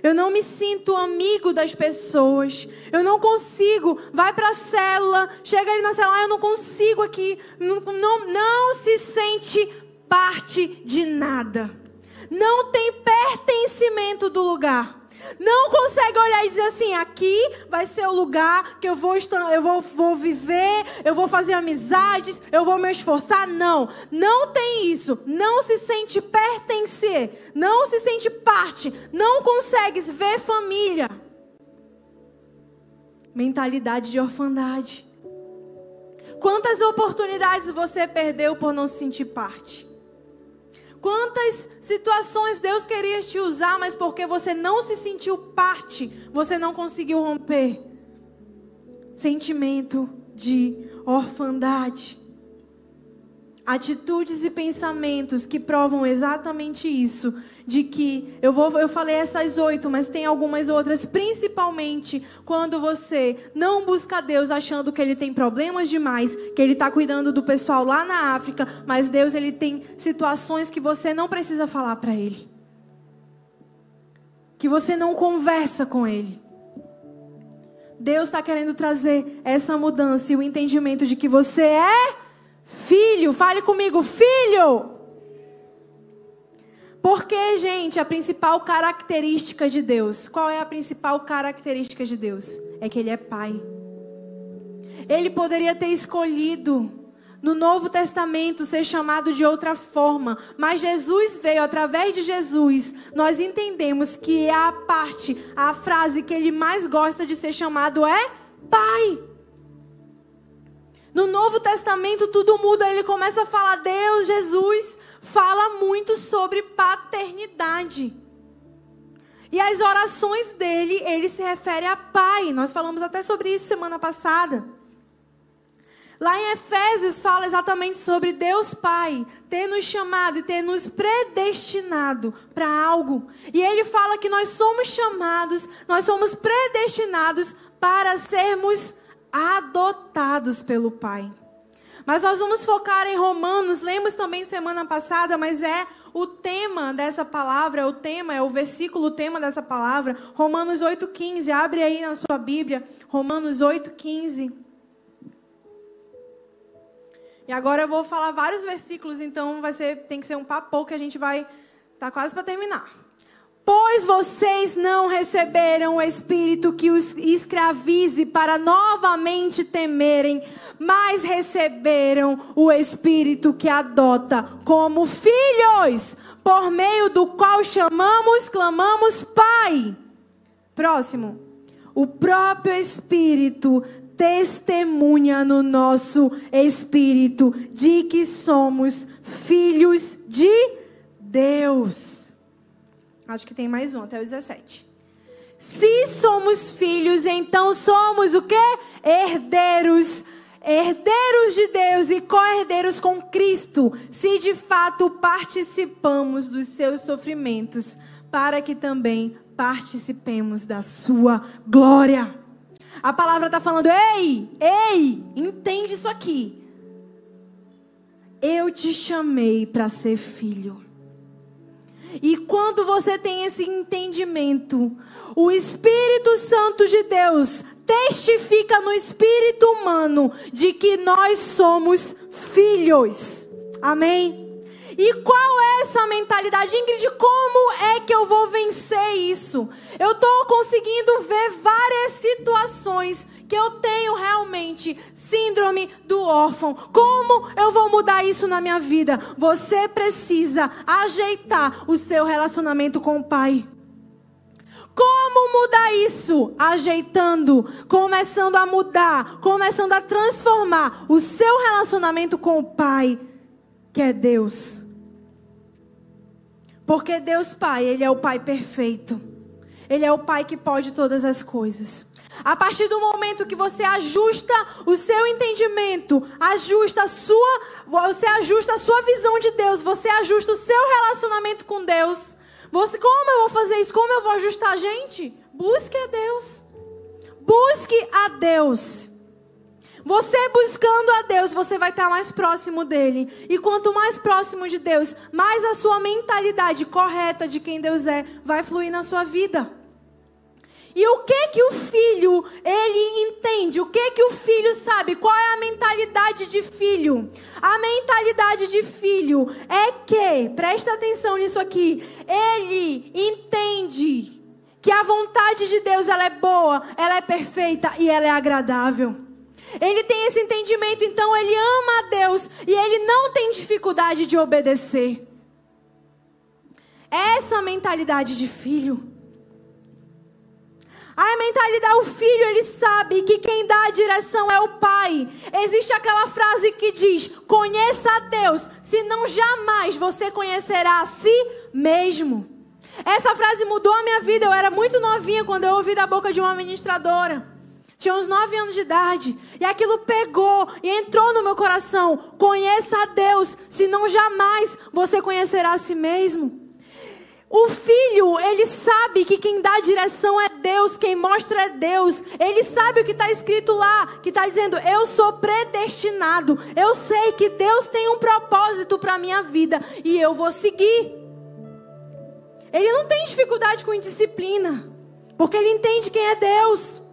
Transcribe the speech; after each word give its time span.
Eu 0.01 0.13
não 0.13 0.31
me 0.31 0.41
sinto 0.41 0.95
amigo 0.95 1.53
das 1.53 1.75
pessoas. 1.75 2.67
Eu 2.91 3.03
não 3.03 3.19
consigo. 3.19 3.99
Vai 4.13 4.33
para 4.33 4.49
a 4.49 4.53
célula, 4.53 5.29
chega 5.43 5.71
ali 5.71 5.81
na 5.81 5.93
célula, 5.93 6.17
ah, 6.17 6.21
eu 6.23 6.29
não 6.29 6.39
consigo 6.39 7.01
aqui. 7.01 7.37
Não, 7.59 7.79
não, 7.79 8.27
não 8.27 8.73
se 8.75 8.97
sente 8.97 9.65
parte 10.07 10.81
de 10.85 11.05
nada. 11.05 11.69
Não 12.29 12.71
tem 12.71 12.93
pertencimento 12.93 14.29
do 14.29 14.41
lugar. 14.41 14.98
Não 15.39 15.69
consegue 15.69 16.17
olhar 16.17 16.45
e 16.45 16.49
dizer 16.49 16.67
assim: 16.67 16.93
aqui 16.93 17.37
vai 17.69 17.85
ser 17.85 18.07
o 18.07 18.13
lugar 18.13 18.79
que 18.79 18.87
eu 18.87 18.95
vou, 18.95 19.15
eu 19.51 19.61
vou, 19.61 19.81
vou 19.81 20.15
viver, 20.15 20.85
eu 21.03 21.13
vou 21.15 21.27
fazer 21.27 21.53
amizades, 21.53 22.41
eu 22.51 22.63
vou 22.63 22.77
me 22.77 22.89
esforçar. 22.89 23.47
Não, 23.47 23.89
não 24.11 24.47
tem 24.47 24.87
isso. 24.87 25.19
Não 25.25 25.61
se 25.61 25.77
sente 25.77 26.21
pertencer, 26.21 27.51
não 27.53 27.87
se 27.87 27.99
sente 27.99 28.29
parte, 28.29 28.93
não 29.11 29.41
consegue 29.41 29.99
ver 30.01 30.39
família. 30.39 31.09
Mentalidade 33.33 34.11
de 34.11 34.19
orfandade. 34.19 35.07
Quantas 36.39 36.79
oportunidades 36.79 37.69
você 37.69 38.07
perdeu 38.07 38.55
por 38.55 38.73
não 38.73 38.87
se 38.87 38.99
sentir 38.99 39.25
parte? 39.25 39.88
Quantas 41.01 41.69
situações 41.81 42.59
Deus 42.59 42.85
queria 42.85 43.21
te 43.21 43.39
usar, 43.39 43.79
mas 43.79 43.95
porque 43.95 44.27
você 44.27 44.53
não 44.53 44.83
se 44.83 44.95
sentiu 44.95 45.37
parte, 45.37 46.07
você 46.31 46.57
não 46.57 46.73
conseguiu 46.73 47.19
romper. 47.19 47.81
Sentimento 49.15 50.09
de 50.35 50.75
orfandade 51.05 52.18
atitudes 53.69 54.43
e 54.43 54.49
pensamentos 54.49 55.45
que 55.45 55.59
provam 55.59 56.03
exatamente 56.03 56.87
isso, 56.87 57.35
de 57.67 57.83
que 57.83 58.33
eu 58.41 58.51
vou, 58.51 58.71
eu 58.79 58.89
falei 58.89 59.13
essas 59.13 59.59
oito, 59.59 59.91
mas 59.91 60.09
tem 60.09 60.25
algumas 60.25 60.69
outras, 60.69 61.05
principalmente 61.05 62.25
quando 62.45 62.81
você 62.81 63.37
não 63.53 63.85
busca 63.85 64.23
Deus 64.23 64.49
achando 64.49 64.91
que 64.91 64.99
Ele 64.99 65.15
tem 65.15 65.31
problemas 65.31 65.87
demais, 65.87 66.35
que 66.55 66.59
Ele 66.59 66.73
está 66.73 66.89
cuidando 66.89 67.31
do 67.31 67.43
pessoal 67.43 67.85
lá 67.85 68.03
na 68.03 68.33
África, 68.33 68.67
mas 68.87 69.07
Deus 69.07 69.35
ele 69.35 69.51
tem 69.51 69.83
situações 69.99 70.71
que 70.71 70.79
você 70.79 71.13
não 71.13 71.29
precisa 71.29 71.67
falar 71.67 71.97
para 71.97 72.15
Ele, 72.15 72.49
que 74.57 74.67
você 74.67 74.97
não 74.97 75.13
conversa 75.13 75.85
com 75.85 76.07
Ele. 76.07 76.41
Deus 77.99 78.29
está 78.29 78.41
querendo 78.41 78.73
trazer 78.73 79.41
essa 79.43 79.77
mudança 79.77 80.33
e 80.33 80.35
o 80.35 80.41
entendimento 80.41 81.05
de 81.05 81.15
que 81.15 81.29
você 81.29 81.61
é 81.61 82.28
Filho, 82.71 83.33
fale 83.33 83.63
comigo, 83.63 84.03
filho. 84.03 84.91
Porque, 87.01 87.57
gente, 87.57 87.99
a 87.99 88.05
principal 88.05 88.61
característica 88.61 89.67
de 89.67 89.81
Deus, 89.81 90.27
qual 90.27 90.49
é 90.49 90.59
a 90.59 90.65
principal 90.65 91.21
característica 91.21 92.05
de 92.05 92.15
Deus? 92.15 92.59
É 92.79 92.87
que 92.87 92.99
Ele 92.99 93.09
é 93.09 93.17
Pai. 93.17 93.59
Ele 95.07 95.31
poderia 95.31 95.73
ter 95.73 95.87
escolhido 95.87 96.91
no 97.41 97.55
Novo 97.55 97.89
Testamento 97.89 98.65
ser 98.65 98.83
chamado 98.83 99.33
de 99.33 99.43
outra 99.43 99.73
forma, 99.73 100.37
mas 100.55 100.81
Jesus 100.81 101.39
veio 101.41 101.63
através 101.63 102.13
de 102.13 102.21
Jesus. 102.21 102.93
Nós 103.15 103.39
entendemos 103.39 104.15
que 104.15 104.47
a 104.49 104.71
parte, 104.71 105.37
a 105.55 105.73
frase 105.73 106.21
que 106.21 106.33
ele 106.33 106.51
mais 106.51 106.85
gosta 106.85 107.25
de 107.25 107.35
ser 107.35 107.53
chamado 107.53 108.05
é 108.05 108.29
Pai. 108.69 109.28
No 111.13 111.27
Novo 111.27 111.59
Testamento 111.59 112.27
tudo 112.27 112.57
muda, 112.59 112.89
ele 112.89 113.03
começa 113.03 113.43
a 113.43 113.45
falar, 113.45 113.77
Deus, 113.77 114.27
Jesus, 114.27 114.97
fala 115.21 115.79
muito 115.79 116.15
sobre 116.17 116.61
paternidade. 116.61 118.13
E 119.51 119.59
as 119.59 119.81
orações 119.81 120.53
dele, 120.53 121.01
ele 121.03 121.29
se 121.29 121.41
refere 121.41 121.85
a 121.85 121.95
pai. 121.95 122.53
Nós 122.53 122.71
falamos 122.71 123.01
até 123.01 123.23
sobre 123.23 123.55
isso 123.55 123.67
semana 123.67 123.97
passada. 123.97 124.63
Lá 126.19 126.37
em 126.37 126.51
Efésios 126.51 127.21
fala 127.21 127.47
exatamente 127.47 127.97
sobre 127.97 128.33
Deus 128.33 128.73
Pai 128.73 129.25
ter 129.49 129.67
nos 129.67 129.85
chamado 129.85 130.39
e 130.39 130.43
ter 130.43 130.61
nos 130.61 130.85
predestinado 130.85 132.33
para 132.53 132.67
algo. 132.67 133.27
E 133.53 133.61
ele 133.61 133.85
fala 133.85 134.17
que 134.17 134.27
nós 134.27 134.49
somos 134.49 134.89
chamados, 134.89 135.69
nós 135.87 136.03
somos 136.03 136.35
predestinados 136.35 137.55
para 137.79 138.19
sermos 138.19 138.95
adotados 139.31 140.61
pelo 140.61 140.91
Pai. 140.91 141.29
Mas 142.05 142.23
nós 142.23 142.39
vamos 142.39 142.65
focar 142.65 143.05
em 143.07 143.15
Romanos, 143.15 143.81
lemos 143.81 144.13
também 144.13 144.45
semana 144.45 144.85
passada, 144.85 145.37
mas 145.37 145.61
é 145.61 145.85
o 146.13 146.25
tema 146.25 146.93
dessa 146.93 147.23
palavra, 147.23 147.81
é 147.81 147.85
o 147.85 147.93
tema, 147.93 148.33
é 148.33 148.41
o 148.41 148.49
versículo, 148.49 149.05
o 149.07 149.11
tema 149.11 149.39
dessa 149.39 149.61
palavra, 149.61 150.17
Romanos 150.33 150.81
8,15. 150.81 151.51
Abre 151.51 151.83
aí 151.83 152.01
na 152.01 152.15
sua 152.15 152.37
Bíblia, 152.37 152.83
Romanos 153.07 153.61
8,15. 153.61 154.51
E 157.47 157.51
agora 157.51 157.83
eu 157.83 157.87
vou 157.87 158.03
falar 158.03 158.31
vários 158.31 158.63
versículos, 158.63 159.21
então 159.21 159.61
vai 159.61 159.73
ser, 159.73 160.07
tem 160.07 160.19
que 160.19 160.27
ser 160.27 160.35
um 160.35 160.43
papo 160.43 160.85
que 160.85 160.93
a 160.93 160.97
gente 160.97 161.17
vai. 161.17 161.47
Tá 161.97 162.09
quase 162.09 162.33
para 162.33 162.43
terminar. 162.43 162.98
Pois 163.65 164.05
vocês 164.05 164.75
não 164.75 165.07
receberam 165.07 165.97
o 165.97 166.01
espírito 166.01 166.73
que 166.73 166.89
os 166.89 167.15
escravize 167.17 168.25
para 168.25 168.57
novamente 168.57 169.63
temerem, 169.63 170.41
mas 170.79 171.23
receberam 171.23 172.39
o 172.55 172.71
espírito 172.71 173.53
que 173.53 173.69
adota 173.69 174.43
como 174.65 175.05
filhos, 175.05 176.17
por 176.43 176.71
meio 176.71 177.09
do 177.09 177.27
qual 177.27 177.63
chamamos, 177.63 178.49
clamamos 178.49 179.23
Pai. 179.23 179.95
Próximo. 180.75 181.39
O 181.93 182.07
próprio 182.07 182.73
Espírito 182.73 183.83
testemunha 184.19 185.45
no 185.45 185.63
nosso 185.63 186.31
espírito 186.51 187.51
de 187.71 188.03
que 188.03 188.25
somos 188.25 189.07
filhos 189.21 190.19
de 190.27 190.49
Deus. 191.19 192.28
Acho 193.29 193.45
que 193.45 193.53
tem 193.53 193.67
mais 193.67 193.93
um, 193.93 194.01
até 194.01 194.19
o 194.19 194.23
17. 194.23 194.87
Se 195.55 196.07
somos 196.07 196.71
filhos, 196.71 197.27
então 197.27 197.75
somos 197.75 198.33
o 198.33 198.41
quê? 198.41 198.55
Herdeiros. 199.03 200.25
herdeiros 200.65 201.53
de 201.53 201.67
Deus 201.67 202.09
e 202.09 202.21
co-herdeiros 202.21 202.99
com 202.99 203.21
Cristo, 203.21 203.93
se 204.11 204.39
de 204.39 204.55
fato 204.55 205.11
participamos 205.11 206.49
dos 206.49 206.69
seus 206.69 207.01
sofrimentos, 207.01 207.99
para 208.31 208.63
que 208.63 208.73
também 208.73 209.37
participemos 209.55 210.65
da 210.65 210.81
sua 210.81 211.45
glória. 211.67 212.33
A 213.03 213.13
palavra 213.13 213.45
está 213.45 213.59
falando: 213.59 213.89
ei, 214.17 214.49
ei, 214.59 215.23
entende 215.35 215.93
isso 215.93 216.09
aqui. 216.09 216.63
Eu 218.41 218.71
te 218.71 218.91
chamei 218.91 219.67
para 219.67 219.87
ser 219.87 220.17
filho. 220.17 220.88
E 222.21 222.37
quando 222.37 222.85
você 222.85 223.17
tem 223.17 223.45
esse 223.45 223.63
entendimento, 223.63 224.91
o 225.35 225.51
Espírito 225.51 226.37
Santo 226.37 226.87
de 226.87 227.03
Deus 227.03 227.63
testifica 227.85 228.81
no 228.81 228.91
espírito 228.91 229.65
humano 229.65 230.31
de 230.53 230.73
que 230.73 230.97
nós 230.97 231.39
somos 231.39 232.15
filhos. 232.31 233.47
Amém? 233.81 234.49
E 234.97 235.13
qual 235.21 235.59
é 235.61 235.81
essa 235.81 236.05
mentalidade? 236.07 236.75
Ingrid, 236.75 237.09
como 237.17 237.71
é 237.95 237.99
vou 238.29 238.47
vencer 238.47 239.15
isso? 239.15 239.67
Eu 239.97 240.11
estou 240.11 240.45
conseguindo 240.45 241.23
ver 241.23 241.49
várias 241.63 242.11
situações 242.13 243.25
que 243.47 243.55
eu 243.55 243.71
tenho 243.71 244.13
realmente 244.13 244.97
síndrome 245.15 245.89
do 246.05 246.21
órfão. 246.21 246.75
Como 246.75 247.49
eu 247.57 247.71
vou 247.71 247.89
mudar 247.89 248.23
isso 248.23 248.47
na 248.47 248.61
minha 248.61 248.79
vida? 248.79 249.19
Você 249.37 249.87
precisa 249.87 250.69
ajeitar 250.85 251.89
o 251.89 251.97
seu 251.97 252.23
relacionamento 252.23 253.01
com 253.01 253.17
o 253.17 253.23
Pai. 253.23 253.67
Como 254.95 255.61
mudar 255.61 255.93
isso? 256.05 256.53
Ajeitando, 256.57 257.65
começando 257.87 258.57
a 258.57 258.65
mudar, 258.65 259.39
começando 259.39 259.93
a 259.93 260.01
transformar 260.01 261.05
o 261.07 261.19
seu 261.19 261.57
relacionamento 261.63 262.37
com 262.37 262.59
o 262.59 262.63
Pai, 262.63 263.19
que 263.91 264.01
é 264.01 264.13
Deus. 264.13 264.88
Porque 266.89 267.19
Deus 267.19 267.53
Pai, 267.53 267.85
Ele 267.85 268.03
é 268.03 268.09
o 268.09 268.15
Pai 268.15 268.39
perfeito. 268.39 269.21
Ele 269.87 270.03
é 270.03 270.11
o 270.11 270.17
Pai 270.17 270.43
que 270.43 270.57
pode 270.57 270.91
todas 270.93 271.23
as 271.23 271.43
coisas. 271.43 272.07
A 272.43 272.55
partir 272.55 272.87
do 272.87 272.99
momento 272.99 273.45
que 273.45 273.55
você 273.55 273.83
ajusta 273.83 274.55
o 274.87 274.97
seu 274.97 275.27
entendimento, 275.27 276.19
ajusta 276.39 277.03
a 277.03 277.07
sua, 277.07 277.61
você 277.85 278.25
ajusta 278.25 278.73
a 278.73 278.79
sua 278.79 278.99
visão 279.03 279.37
de 279.37 279.51
Deus, 279.51 279.83
você 279.83 280.09
ajusta 280.09 280.53
o 280.53 280.55
seu 280.55 280.87
relacionamento 280.95 281.63
com 281.63 281.85
Deus. 281.85 282.35
Você, 282.71 282.97
como 282.97 283.31
eu 283.33 283.39
vou 283.41 283.49
fazer 283.49 283.75
isso? 283.75 283.93
Como 283.93 284.11
eu 284.11 284.23
vou 284.23 284.31
ajustar 284.31 284.71
a 284.71 284.77
gente? 284.77 285.31
Busque 285.53 285.95
a 285.95 286.07
Deus. 286.07 286.65
Busque 287.41 288.09
a 288.11 288.29
Deus. 288.29 289.11
Você 290.05 290.37
buscando 290.49 291.09
a 291.11 291.21
Deus, 291.23 291.53
você 291.53 291.77
vai 291.77 291.89
estar 291.89 292.09
mais 292.09 292.31
próximo 292.31 292.85
dele. 292.85 293.31
E 293.49 293.57
quanto 293.57 293.93
mais 293.93 294.17
próximo 294.17 294.67
de 294.67 294.79
Deus, 294.79 295.15
mais 295.31 295.63
a 295.65 295.75
sua 295.75 295.99
mentalidade 295.99 296.85
correta 296.85 297.47
de 297.47 297.59
quem 297.59 297.81
Deus 297.81 298.07
é 298.07 298.25
vai 298.43 298.63
fluir 298.63 298.91
na 298.91 299.03
sua 299.03 299.23
vida. 299.23 299.79
E 300.95 301.07
o 301.07 301.19
que 301.19 301.47
que 301.49 301.63
o 301.63 301.71
filho 301.71 302.43
ele 302.65 303.29
entende? 303.29 303.79
O 303.79 303.85
que 303.85 304.11
que 304.11 304.23
o 304.23 304.31
filho 304.31 304.73
sabe? 304.73 305.15
Qual 305.15 305.33
é 305.35 305.53
a 305.53 305.57
mentalidade 305.57 306.47
de 306.47 306.61
filho? 306.63 307.29
A 307.61 307.77
mentalidade 307.77 308.67
de 308.67 308.83
filho 308.83 309.47
é 309.69 309.91
que, 310.05 310.49
presta 310.55 310.93
atenção 310.93 311.37
nisso 311.37 311.59
aqui, 311.59 312.03
ele 312.27 313.11
entende 313.13 314.41
que 314.81 314.91
a 314.91 315.03
vontade 315.03 315.67
de 315.69 315.79
Deus 315.81 316.07
ela 316.07 316.25
é 316.25 316.29
boa, 316.31 316.81
ela 316.97 317.17
é 317.17 317.21
perfeita 317.21 317.93
e 317.99 318.09
ela 318.09 318.25
é 318.25 318.31
agradável. 318.31 319.28
Ele 319.79 320.03
tem 320.03 320.25
esse 320.25 320.39
entendimento, 320.39 321.03
então 321.03 321.35
ele 321.37 321.53
ama 321.53 321.99
a 321.99 322.09
Deus 322.09 322.49
e 322.67 322.73
ele 322.73 323.05
não 323.05 323.31
tem 323.31 323.51
dificuldade 323.51 324.25
de 324.25 324.37
obedecer. 324.37 325.27
Essa 327.11 327.61
mentalidade 327.61 328.37
de 328.37 328.47
filho. 328.47 329.09
A 331.15 331.37
mentalidade, 331.37 331.95
o 331.95 332.03
filho, 332.03 332.45
ele 332.45 332.63
sabe 332.63 333.23
que 333.23 333.39
quem 333.39 333.67
dá 333.67 333.87
a 333.87 333.91
direção 333.91 334.49
é 334.49 334.59
o 334.61 334.79
pai. 334.79 335.27
Existe 335.63 335.91
aquela 335.91 336.27
frase 336.27 336.71
que 336.71 336.93
diz: 336.93 337.27
Conheça 337.45 338.09
a 338.09 338.19
Deus, 338.21 338.69
senão 338.81 339.27
jamais 339.27 339.97
você 339.97 340.31
conhecerá 340.31 341.01
a 341.01 341.05
si 341.05 341.47
mesmo. 341.73 342.47
Essa 343.05 343.35
frase 343.35 343.65
mudou 343.65 343.93
a 343.93 344.03
minha 344.03 344.21
vida. 344.21 344.45
Eu 344.45 344.53
era 344.53 344.71
muito 344.71 344.99
novinha 345.01 345.43
quando 345.43 345.65
eu 345.65 345.75
ouvi 345.75 345.93
da 345.93 346.07
boca 346.07 346.31
de 346.31 346.39
uma 346.39 346.55
ministradora. 346.55 347.58
Tinha 347.99 348.15
uns 348.15 348.29
nove 348.29 348.55
anos 348.55 348.75
de 348.75 348.81
idade. 348.81 349.37
E 349.59 349.65
aquilo 349.65 349.99
pegou 349.99 350.69
e 350.81 350.89
entrou 350.89 351.33
no 351.33 351.43
meu 351.43 351.53
coração. 351.53 352.15
Conheça 352.37 352.97
a 352.97 353.07
Deus, 353.07 353.57
senão 353.69 354.07
jamais 354.07 354.77
você 354.93 355.21
conhecerá 355.21 355.73
a 355.73 355.77
si 355.77 355.93
mesmo. 355.95 356.69
O 357.49 357.67
filho, 357.67 358.39
ele 358.39 358.65
sabe 358.65 359.25
que 359.25 359.37
quem 359.37 359.61
dá 359.61 359.81
direção 359.81 360.39
é 360.39 360.47
Deus, 360.47 360.95
quem 360.95 361.13
mostra 361.13 361.63
é 361.63 361.69
Deus. 361.69 362.23
Ele 362.39 362.63
sabe 362.63 363.01
o 363.01 363.03
que 363.03 363.11
está 363.11 363.29
escrito 363.31 363.73
lá, 363.73 364.07
que 364.23 364.29
está 364.29 364.47
dizendo: 364.47 364.77
Eu 364.77 365.05
sou 365.05 365.33
predestinado. 365.33 366.57
Eu 366.77 366.95
sei 366.95 367.33
que 367.33 367.49
Deus 367.49 367.89
tem 367.89 368.07
um 368.07 368.17
propósito 368.17 368.97
para 368.97 369.17
minha 369.17 369.41
vida 369.41 369.81
e 370.05 370.17
eu 370.17 370.33
vou 370.33 370.53
seguir. 370.53 371.17
Ele 372.71 372.93
não 372.93 373.07
tem 373.07 373.25
dificuldade 373.25 373.83
com 373.83 373.93
indisciplina, 373.93 374.89
porque 375.37 375.57
ele 375.57 375.71
entende 375.71 376.11
quem 376.11 376.25
é 376.27 376.35
Deus. 376.35 377.08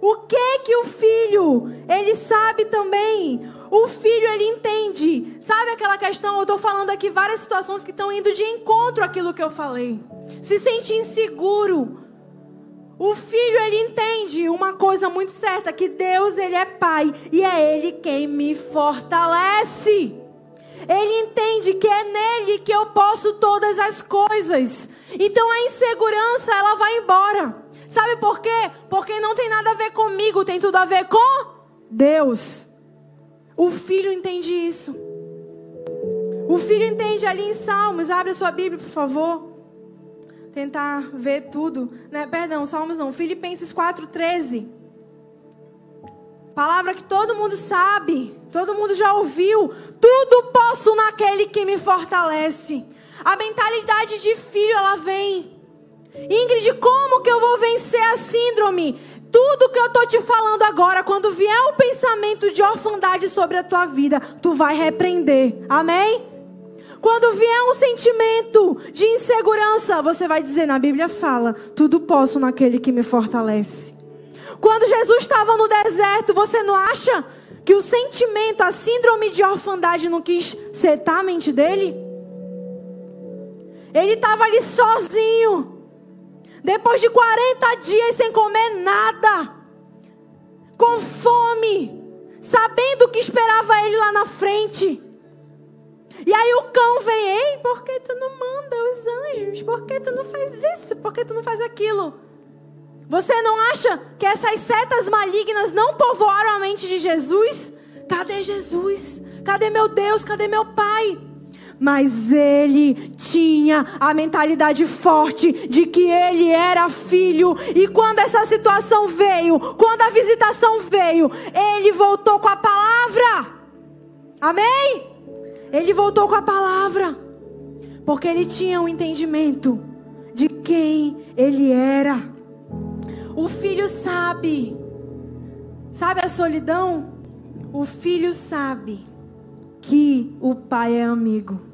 O 0.00 0.16
que 0.26 0.58
que 0.60 0.76
o 0.76 0.84
filho, 0.84 1.70
ele 1.88 2.16
sabe 2.16 2.64
também. 2.64 3.40
O 3.70 3.86
filho, 3.86 4.28
ele 4.28 4.44
entende. 4.44 5.38
Sabe 5.42 5.72
aquela 5.72 5.98
questão, 5.98 6.36
eu 6.36 6.42
estou 6.42 6.58
falando 6.58 6.90
aqui 6.90 7.10
várias 7.10 7.40
situações 7.40 7.84
que 7.84 7.90
estão 7.90 8.10
indo 8.10 8.32
de 8.32 8.42
encontro 8.42 9.04
àquilo 9.04 9.34
que 9.34 9.42
eu 9.42 9.50
falei. 9.50 10.00
Se 10.42 10.58
sente 10.58 10.94
inseguro. 10.94 12.00
O 12.98 13.14
filho, 13.14 13.58
ele 13.60 13.76
entende 13.76 14.48
uma 14.48 14.74
coisa 14.74 15.08
muito 15.08 15.32
certa, 15.32 15.72
que 15.72 15.88
Deus, 15.88 16.38
ele 16.38 16.54
é 16.54 16.64
pai. 16.64 17.12
E 17.30 17.42
é 17.42 17.74
ele 17.74 17.92
quem 17.92 18.26
me 18.26 18.54
fortalece. 18.54 20.14
Ele 20.88 21.20
entende 21.20 21.74
que 21.74 21.86
é 21.86 22.04
nele 22.04 22.58
que 22.60 22.72
eu 22.72 22.86
posso 22.86 23.34
todas 23.34 23.78
as 23.78 24.00
coisas. 24.02 24.88
Então 25.18 25.50
a 25.50 25.60
insegurança, 25.60 26.52
ela 26.52 26.74
vai 26.74 26.98
embora. 26.98 27.69
Sabe 27.90 28.16
por 28.16 28.38
quê? 28.38 28.70
Porque 28.88 29.18
não 29.18 29.34
tem 29.34 29.50
nada 29.50 29.72
a 29.72 29.74
ver 29.74 29.90
comigo, 29.90 30.44
tem 30.44 30.60
tudo 30.60 30.76
a 30.76 30.84
ver 30.84 31.06
com 31.06 31.60
Deus. 31.90 32.68
O 33.56 33.68
filho 33.68 34.12
entende 34.12 34.54
isso. 34.54 34.94
O 36.48 36.56
filho 36.56 36.84
entende 36.84 37.26
ali 37.26 37.42
em 37.42 37.52
Salmos. 37.52 38.08
Abre 38.08 38.30
a 38.30 38.34
sua 38.34 38.52
Bíblia, 38.52 38.78
por 38.78 38.88
favor. 38.88 39.50
Tentar 40.52 41.10
ver 41.12 41.50
tudo. 41.50 41.90
Né? 42.10 42.26
Perdão, 42.26 42.64
Salmos 42.64 42.96
não. 42.96 43.12
Filipenses 43.12 43.72
4,13. 43.72 44.68
Palavra 46.54 46.94
que 46.94 47.04
todo 47.04 47.34
mundo 47.34 47.56
sabe. 47.56 48.38
Todo 48.52 48.74
mundo 48.74 48.94
já 48.94 49.12
ouviu. 49.14 49.68
Tudo 50.00 50.52
posso 50.52 50.94
naquele 50.94 51.46
que 51.46 51.64
me 51.64 51.76
fortalece. 51.76 52.84
A 53.24 53.36
mentalidade 53.36 54.20
de 54.20 54.36
filho, 54.36 54.76
ela 54.76 54.96
vem. 54.96 55.59
Ingrid, 56.28 56.74
como 56.74 57.22
que 57.22 57.30
eu 57.30 57.40
vou 57.40 57.58
vencer 57.58 58.02
a 58.12 58.16
síndrome? 58.16 58.98
Tudo 59.30 59.68
que 59.70 59.78
eu 59.78 59.90
tô 59.90 60.06
te 60.06 60.20
falando 60.20 60.62
agora, 60.62 61.04
quando 61.04 61.30
vier 61.32 61.60
o 61.68 61.74
pensamento 61.74 62.52
de 62.52 62.62
orfandade 62.62 63.28
sobre 63.28 63.56
a 63.56 63.62
tua 63.62 63.86
vida, 63.86 64.20
tu 64.20 64.54
vai 64.54 64.76
repreender. 64.76 65.64
Amém? 65.68 66.30
Quando 67.00 67.32
vier 67.32 67.62
um 67.62 67.74
sentimento 67.74 68.76
de 68.92 69.06
insegurança, 69.06 70.02
você 70.02 70.28
vai 70.28 70.42
dizer, 70.42 70.66
na 70.66 70.78
Bíblia 70.78 71.08
fala, 71.08 71.54
tudo 71.54 72.00
posso 72.00 72.38
naquele 72.38 72.78
que 72.78 72.92
me 72.92 73.02
fortalece. 73.02 73.94
Quando 74.60 74.86
Jesus 74.86 75.18
estava 75.20 75.56
no 75.56 75.66
deserto, 75.66 76.34
você 76.34 76.62
não 76.62 76.74
acha 76.74 77.24
que 77.64 77.74
o 77.74 77.80
sentimento, 77.80 78.62
a 78.62 78.72
síndrome 78.72 79.30
de 79.30 79.42
orfandade 79.42 80.08
não 80.08 80.20
quis 80.20 80.56
setar 80.74 81.20
a 81.20 81.22
mente 81.22 81.52
dele? 81.52 81.96
Ele 83.94 84.12
estava 84.12 84.44
ali 84.44 84.60
sozinho. 84.60 85.79
Depois 86.62 87.00
de 87.00 87.08
40 87.10 87.74
dias 87.76 88.16
sem 88.16 88.32
comer 88.32 88.82
nada, 88.82 89.54
com 90.76 90.98
fome, 91.00 92.02
sabendo 92.42 93.04
o 93.04 93.08
que 93.08 93.18
esperava 93.18 93.86
ele 93.86 93.96
lá 93.96 94.12
na 94.12 94.26
frente. 94.26 95.02
E 96.26 96.34
aí 96.34 96.54
o 96.54 96.64
cão 96.64 97.00
vem, 97.00 97.28
ei, 97.28 97.58
por 97.58 97.82
que 97.82 97.98
tu 98.00 98.14
não 98.14 98.38
manda 98.38 98.76
os 98.90 99.06
anjos? 99.06 99.62
Por 99.62 99.86
que 99.86 100.00
tu 100.00 100.10
não 100.12 100.24
faz 100.24 100.62
isso? 100.78 100.96
Por 100.96 101.12
que 101.12 101.24
tu 101.24 101.32
não 101.32 101.42
faz 101.42 101.60
aquilo? 101.60 102.14
Você 103.08 103.40
não 103.42 103.58
acha 103.72 103.98
que 104.18 104.26
essas 104.26 104.60
setas 104.60 105.08
malignas 105.08 105.72
não 105.72 105.94
povoaram 105.94 106.50
a 106.50 106.58
mente 106.60 106.86
de 106.86 106.98
Jesus? 106.98 107.72
Cadê 108.08 108.42
Jesus? 108.42 109.22
Cadê 109.44 109.70
meu 109.70 109.88
Deus? 109.88 110.24
Cadê 110.24 110.46
meu 110.46 110.64
Pai? 110.64 111.18
Mas 111.80 112.30
ele 112.30 112.92
tinha 113.16 113.86
a 113.98 114.12
mentalidade 114.12 114.84
forte 114.86 115.66
de 115.66 115.86
que 115.86 116.02
ele 116.02 116.50
era 116.50 116.90
filho. 116.90 117.56
E 117.74 117.88
quando 117.88 118.18
essa 118.18 118.44
situação 118.44 119.08
veio, 119.08 119.58
quando 119.76 120.02
a 120.02 120.10
visitação 120.10 120.80
veio, 120.80 121.30
ele 121.78 121.90
voltou 121.92 122.38
com 122.38 122.48
a 122.48 122.56
palavra. 122.56 123.60
Amém? 124.38 125.08
Ele 125.72 125.94
voltou 125.94 126.28
com 126.28 126.34
a 126.34 126.42
palavra, 126.42 127.16
porque 128.04 128.28
ele 128.28 128.44
tinha 128.44 128.78
o 128.78 128.84
um 128.84 128.88
entendimento 128.88 129.80
de 130.34 130.48
quem 130.48 131.16
ele 131.34 131.72
era. 131.72 132.20
O 133.34 133.48
filho 133.48 133.88
sabe, 133.88 134.76
sabe 135.92 136.20
a 136.22 136.28
solidão? 136.28 137.14
O 137.72 137.84
filho 137.84 138.34
sabe 138.34 139.00
que 139.80 140.36
o 140.40 140.54
pai 140.54 140.96
é 140.96 141.04
amigo. 141.04 141.69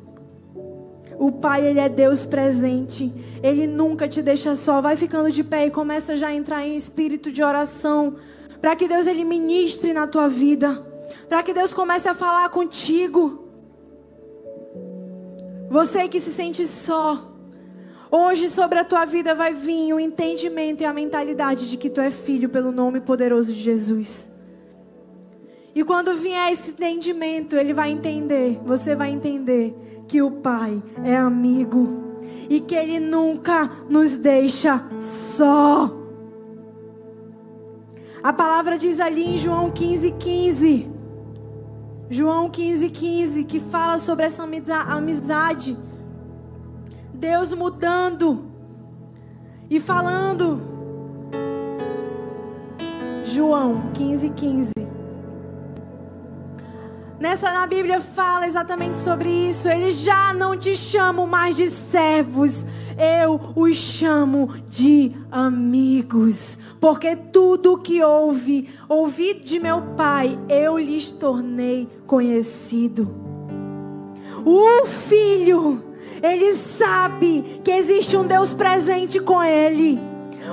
O 1.19 1.33
pai, 1.33 1.67
ele 1.67 1.81
é 1.81 1.89
Deus 1.89 2.25
presente. 2.25 3.12
Ele 3.43 3.67
nunca 3.67 4.07
te 4.07 4.21
deixa 4.23 4.55
só. 4.55 4.81
Vai 4.81 4.97
ficando 4.97 5.31
de 5.31 5.43
pé 5.43 5.67
e 5.67 5.71
começa 5.71 6.14
já 6.17 6.29
a 6.29 6.35
entrar 6.35 6.67
em 6.67 6.77
espírito 6.77 7.33
de 7.33 7.43
oração, 7.43 8.17
para 8.61 8.77
que 8.77 8.87
Deus 8.87 9.07
ele 9.07 9.25
ministre 9.25 9.93
na 9.93 10.07
tua 10.07 10.29
vida, 10.29 10.87
para 11.29 11.43
que 11.43 11.53
Deus 11.53 11.73
comece 11.73 12.09
a 12.09 12.14
falar 12.14 12.49
contigo. 12.51 13.45
Você 15.71 16.09
que 16.09 16.21
se 16.21 16.31
sente 16.31 16.67
só, 16.67 17.35
hoje 18.11 18.49
sobre 18.49 18.79
a 18.79 18.85
tua 18.85 19.05
vida 19.05 19.35
vai 19.35 19.53
vir 19.53 19.93
o 19.93 20.01
entendimento 20.01 20.83
e 20.83 20.85
a 20.85 20.93
mentalidade 20.93 21.69
de 21.69 21.77
que 21.77 21.91
tu 21.91 22.01
é 22.01 22.11
filho 22.11 22.49
pelo 22.49 22.71
nome 22.71 23.01
poderoso 23.01 23.53
de 23.53 23.61
Jesus. 23.61 24.36
Quando 25.87 26.14
vier 26.14 26.53
esse 26.53 26.72
entendimento, 26.72 27.55
ele 27.55 27.72
vai 27.72 27.91
entender, 27.91 28.61
você 28.64 28.97
vai 28.97 29.11
entender 29.11 29.72
que 30.09 30.20
o 30.20 30.30
Pai 30.32 30.82
é 31.05 31.16
amigo 31.16 32.18
e 32.51 32.61
que 32.61 32.74
ele 32.74 32.99
nunca 32.99 33.70
nos 33.89 34.16
deixa 34.16 34.82
só. 35.01 35.89
A 38.20 38.32
palavra 38.32 38.76
diz 38.76 38.99
ali 38.99 39.34
em 39.34 39.37
João 39.37 39.70
15, 39.70 40.11
15. 40.12 40.91
João 42.11 42.51
15, 42.51 42.91
15, 42.91 43.45
que 43.45 43.61
fala 43.61 43.99
sobre 43.99 44.24
essa 44.24 44.43
amizade. 44.89 45.76
Deus 47.14 47.55
mudando 47.55 48.45
e 49.70 49.78
falando. 49.78 50.61
João 53.24 53.93
15, 53.95 54.30
15. 54.30 54.86
Nessa 57.19 57.51
na 57.51 57.67
Bíblia 57.67 57.99
fala 57.99 58.47
exatamente 58.47 58.97
sobre 58.97 59.29
isso. 59.29 59.69
Ele 59.69 59.91
já 59.91 60.35
não 60.35 60.57
te 60.57 60.77
chamo 60.77 61.27
mais 61.27 61.57
de 61.57 61.67
servos, 61.69 62.67
eu 62.99 63.41
os 63.55 63.75
chamo 63.75 64.51
de 64.69 65.12
amigos, 65.31 66.59
porque 66.79 67.17
tudo 67.17 67.79
que 67.79 68.03
ouvi, 68.03 68.69
ouvi 68.87 69.35
de 69.35 69.59
meu 69.59 69.81
Pai, 69.97 70.39
eu 70.49 70.79
lhes 70.79 71.11
tornei 71.11 71.89
conhecido. 72.07 73.09
O 74.45 74.85
filho, 74.85 75.83
ele 76.23 76.53
sabe 76.53 77.61
que 77.64 77.71
existe 77.71 78.17
um 78.17 78.27
Deus 78.27 78.53
presente 78.53 79.19
com 79.21 79.43
ele. 79.43 79.99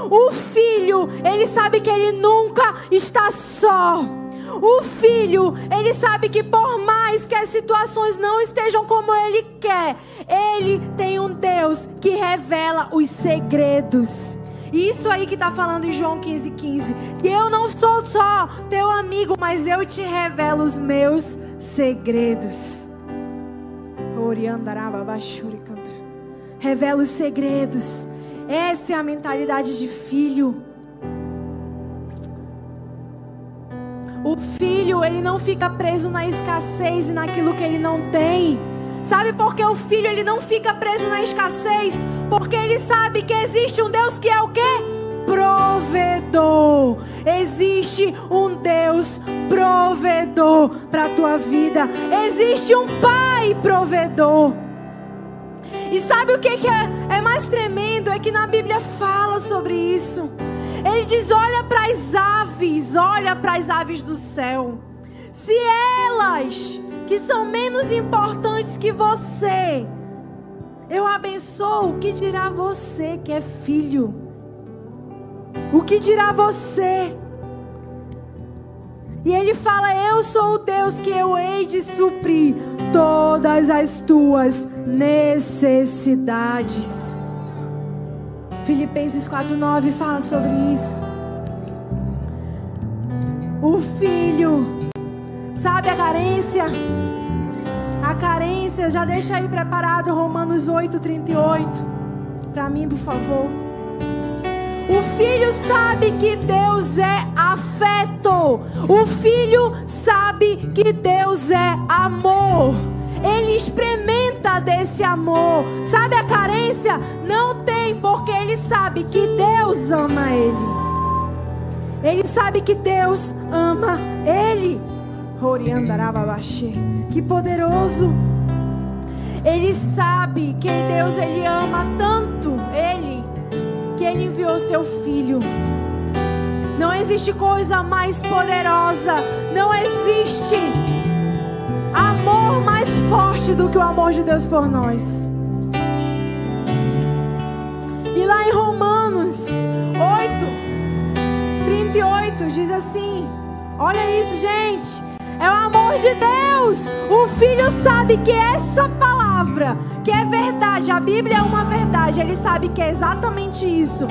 O 0.10 0.32
filho, 0.32 1.10
ele 1.24 1.46
sabe 1.46 1.82
que 1.82 1.90
ele 1.90 2.14
nunca 2.14 2.74
está 2.90 3.32
só. 3.32 4.23
O 4.62 4.82
filho, 4.82 5.54
ele 5.72 5.94
sabe 5.94 6.30
que 6.30 6.44
por 6.44 6.80
mais 6.80 7.26
que 7.26 7.36
as 7.36 7.50
situações 7.50 8.18
não 8.18 8.42
estejam 8.42 8.86
como 8.86 9.14
ele 9.14 9.44
quer, 9.60 9.96
ele 10.28 10.80
tem 10.98 11.20
um 11.20 11.34
Deus 11.34 11.88
que 12.00 12.12
revela 12.12 12.90
os 12.92 13.10
segredos. 13.10 14.36
Isso 14.74 15.08
aí 15.10 15.28
que 15.28 15.36
está 15.36 15.52
falando 15.52 15.86
em 15.86 15.94
João 15.94 16.20
15, 16.20 16.50
15. 16.50 16.96
Que 17.22 17.28
eu 17.28 17.48
não 17.50 17.70
sou 17.70 18.04
só 18.06 18.48
teu 18.70 18.90
amigo, 18.90 19.36
mas 19.40 19.68
eu 19.68 19.86
te 19.86 20.02
revelo 20.02 20.64
os 20.64 20.80
meus 20.80 21.38
segredos. 21.60 22.90
Revela 26.58 27.02
os 27.02 27.10
segredos. 27.10 28.08
Essa 28.48 28.94
é 28.94 28.96
a 28.96 29.04
mentalidade 29.04 29.78
de 29.78 29.88
filho. 29.88 30.73
O 34.24 34.38
filho, 34.38 35.04
ele 35.04 35.22
não 35.22 35.38
fica 35.38 35.70
preso 35.70 36.10
na 36.10 36.26
escassez 36.26 37.10
e 37.10 37.14
naquilo 37.14 37.54
que 37.54 37.64
ele 37.64 37.78
não 37.78 38.10
tem. 38.10 38.58
Sabe 39.04 39.34
por 39.34 39.54
que 39.54 39.66
o 39.66 39.76
filho 39.76 40.08
ele 40.08 40.24
não 40.24 40.40
fica 40.40 40.74
preso 40.74 41.06
na 41.08 41.22
escassez? 41.22 42.02
Porque 42.30 42.56
ele 42.56 42.80
sabe 42.80 43.24
que 43.24 43.34
existe 43.34 43.82
um 43.82 43.90
Deus 43.90 44.18
que 44.18 44.30
é 44.30 44.42
o 44.42 44.48
quê? 44.48 44.62
Provedor. 45.26 47.00
Existe 47.26 48.16
um 48.32 48.56
Deus 48.56 49.20
provedor 49.50 50.70
para 50.90 51.08
a 51.08 51.10
tua 51.10 51.38
vida. 51.38 51.90
Existe 52.26 52.74
um 52.74 52.88
Pai 53.02 53.56
provedor. 53.62 54.54
E 55.92 56.00
sabe 56.02 56.34
o 56.34 56.40
que, 56.40 56.58
que 56.58 56.68
é, 56.68 57.18
é 57.18 57.20
mais 57.20 57.46
tremendo? 57.46 58.10
É 58.10 58.18
que 58.20 58.32
na 58.32 58.48
Bíblia 58.48 58.80
fala 58.80 59.38
sobre 59.42 59.76
isso. 59.76 60.30
Ele 60.86 61.06
diz: 61.06 61.32
olha 61.32 61.64
para 61.64 61.92
as 61.92 62.14
aves, 62.14 62.96
olha 62.96 63.36
para 63.36 63.58
as 63.58 63.70
aves 63.70 64.02
do 64.02 64.16
céu. 64.16 64.80
Se 65.32 65.54
elas, 66.06 66.80
que 67.08 67.18
são 67.20 67.46
menos 67.46 67.92
importantes 67.92 68.78
que 68.78 68.92
você, 68.92 69.88
eu 70.90 71.08
abençoo, 71.08 71.92
o 71.92 72.00
que 72.00 72.12
dirá 72.12 72.50
você 72.50 73.20
que 73.24 73.32
é 73.32 73.42
filho? 73.42 74.14
O 75.72 75.82
que 75.82 76.00
dirá 76.00 76.32
você? 76.32 77.18
E 79.26 79.34
ele 79.34 79.54
fala: 79.54 79.96
Eu 79.96 80.22
sou 80.24 80.56
o 80.56 80.58
Deus 80.60 81.00
que 81.00 81.10
eu 81.10 81.38
hei 81.38 81.66
de 81.66 81.82
suprir 81.82 82.56
todas 82.92 83.70
as 83.70 84.02
tuas 84.02 84.68
necessidades. 84.86 87.23
Filipenses 88.66 89.28
4:9 89.28 89.92
fala 89.92 90.22
sobre 90.22 90.50
isso. 90.74 91.04
O 93.62 93.80
filho, 93.80 94.90
sabe 95.56 95.90
a 95.90 95.96
carência? 95.96 96.66
A 98.02 98.16
carência, 98.16 98.90
já 98.90 99.06
deixa 99.06 99.36
aí 99.36 99.48
preparado 99.48 100.14
Romanos 100.14 100.68
8:38 100.68 101.94
para 102.54 102.70
mim, 102.70 102.88
por 102.88 103.00
favor. 103.00 103.48
O 104.90 105.02
filho 105.18 105.52
sabe 105.54 106.12
que 106.14 106.36
Deus 106.36 106.98
é 106.98 107.28
afeto. 107.36 108.62
O 108.88 109.06
filho 109.06 109.74
sabe 109.88 110.58
que 110.74 110.94
Deus 110.94 111.52
é 111.52 111.78
amor 111.90 112.93
ele 113.24 113.56
experimenta 113.56 114.60
desse 114.60 115.04
amor. 115.04 115.66
Sabe 115.86 116.16
a 116.16 116.24
carência? 116.26 117.00
Não 117.26 117.64
tem, 117.64 117.96
porque 117.96 118.32
ele 118.32 118.58
sabe 118.58 119.04
que 119.06 119.26
Deus 119.28 119.92
ama 119.92 120.32
ele. 120.32 120.74
Ele 122.04 122.26
sabe 122.26 122.62
que 122.62 122.76
Deus 122.76 123.34
ama 123.52 123.98
ele. 124.26 124.82
Que 127.10 127.22
poderoso. 127.22 128.14
Ele 129.46 129.74
sabe 129.74 130.56
que 130.60 130.70
Deus 130.70 131.18
ele 131.18 131.46
ama 131.46 131.86
tanto 131.98 132.56
ele 132.74 133.24
que 133.98 134.04
ele 134.04 134.26
enviou 134.26 134.60
seu 134.60 134.84
filho. 134.84 135.40
Não 136.80 136.94
existe 136.94 137.32
coisa 137.34 137.84
mais 137.84 138.22
poderosa, 138.24 139.16
não 139.54 139.74
existe 139.74 140.58
amor 142.44 142.62
mais 142.62 142.98
forte 143.10 143.54
do 143.54 143.70
que 143.70 143.78
o 143.78 143.82
amor 143.82 144.12
de 144.12 144.22
Deus 144.22 144.46
por 144.46 144.68
nós. 144.68 145.30
E 148.16 148.26
lá 148.26 148.48
em 148.48 148.52
Romanos 148.52 149.50
8, 149.50 149.56
38 151.66 152.48
diz 152.48 152.70
assim: 152.70 153.26
Olha 153.80 154.20
isso, 154.20 154.38
gente. 154.38 155.02
É 155.40 155.50
o 155.50 155.54
amor 155.54 155.96
de 155.98 156.14
Deus. 156.16 156.90
O 157.10 157.28
filho 157.28 157.72
sabe 157.72 158.18
que 158.18 158.32
essa 158.32 158.88
palavra, 158.88 159.78
que 160.04 160.12
é 160.12 160.24
verdade, 160.26 160.92
a 160.92 161.00
Bíblia 161.00 161.38
é 161.38 161.42
uma 161.42 161.64
verdade, 161.64 162.22
ele 162.22 162.36
sabe 162.36 162.70
que 162.70 162.82
é 162.82 162.90
exatamente 162.90 163.66
isso. 163.66 164.08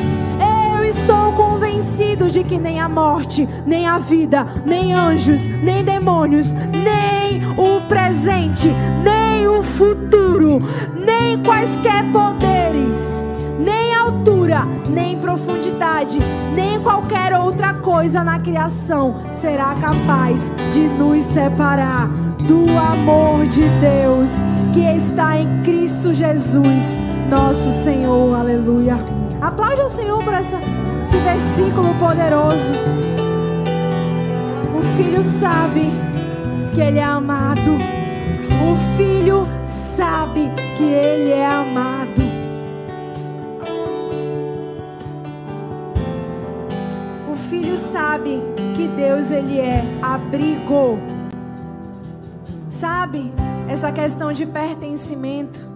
Eu 0.76 0.84
estou 0.84 1.32
convencido 1.32 2.28
de 2.28 2.44
que 2.44 2.58
nem 2.58 2.80
a 2.80 2.88
morte, 2.88 3.48
nem 3.64 3.86
a 3.86 3.98
vida, 3.98 4.46
nem 4.66 4.92
anjos, 4.92 5.46
nem 5.46 5.84
demônios, 5.84 6.52
nem 6.52 7.32
o 7.56 7.80
presente, 7.92 8.70
nem 9.04 9.46
o 9.46 9.62
futuro, 9.62 10.62
nem 10.96 11.42
quaisquer 11.42 12.10
poderes, 12.10 13.22
nem 13.58 13.94
altura, 13.94 14.64
nem 14.88 15.18
profundidade, 15.18 16.18
nem 16.54 16.80
qualquer 16.80 17.38
outra 17.38 17.74
coisa 17.74 18.24
na 18.24 18.38
criação 18.38 19.14
será 19.30 19.74
capaz 19.74 20.50
de 20.70 20.80
nos 20.80 21.22
separar 21.22 22.08
do 22.48 22.64
amor 22.78 23.46
de 23.46 23.68
Deus 23.78 24.30
que 24.72 24.80
está 24.80 25.36
em 25.36 25.60
Cristo 25.62 26.14
Jesus, 26.14 26.96
nosso 27.28 27.84
Senhor. 27.84 28.34
Aleluia. 28.34 28.98
Aplaude 29.38 29.82
ao 29.82 29.88
Senhor 29.90 30.24
por 30.24 30.32
essa, 30.32 30.58
esse 31.02 31.18
versículo 31.18 31.94
poderoso. 31.96 32.72
O 34.74 34.82
filho 34.96 35.22
sabe 35.22 35.92
que 36.74 36.80
ele 36.80 36.98
é 36.98 37.04
amado. 37.04 37.72
O 38.70 38.96
filho 38.96 39.46
sabe 39.64 40.50
que 40.76 40.84
ele 40.84 41.30
é 41.30 41.46
amado. 41.46 42.22
O 47.30 47.34
filho 47.34 47.76
sabe 47.76 48.40
que 48.74 48.88
Deus 48.88 49.30
ele 49.30 49.60
é 49.60 49.84
abrigo. 50.00 50.98
Sabe 52.70 53.32
essa 53.68 53.92
questão 53.92 54.32
de 54.32 54.46
pertencimento? 54.46 55.70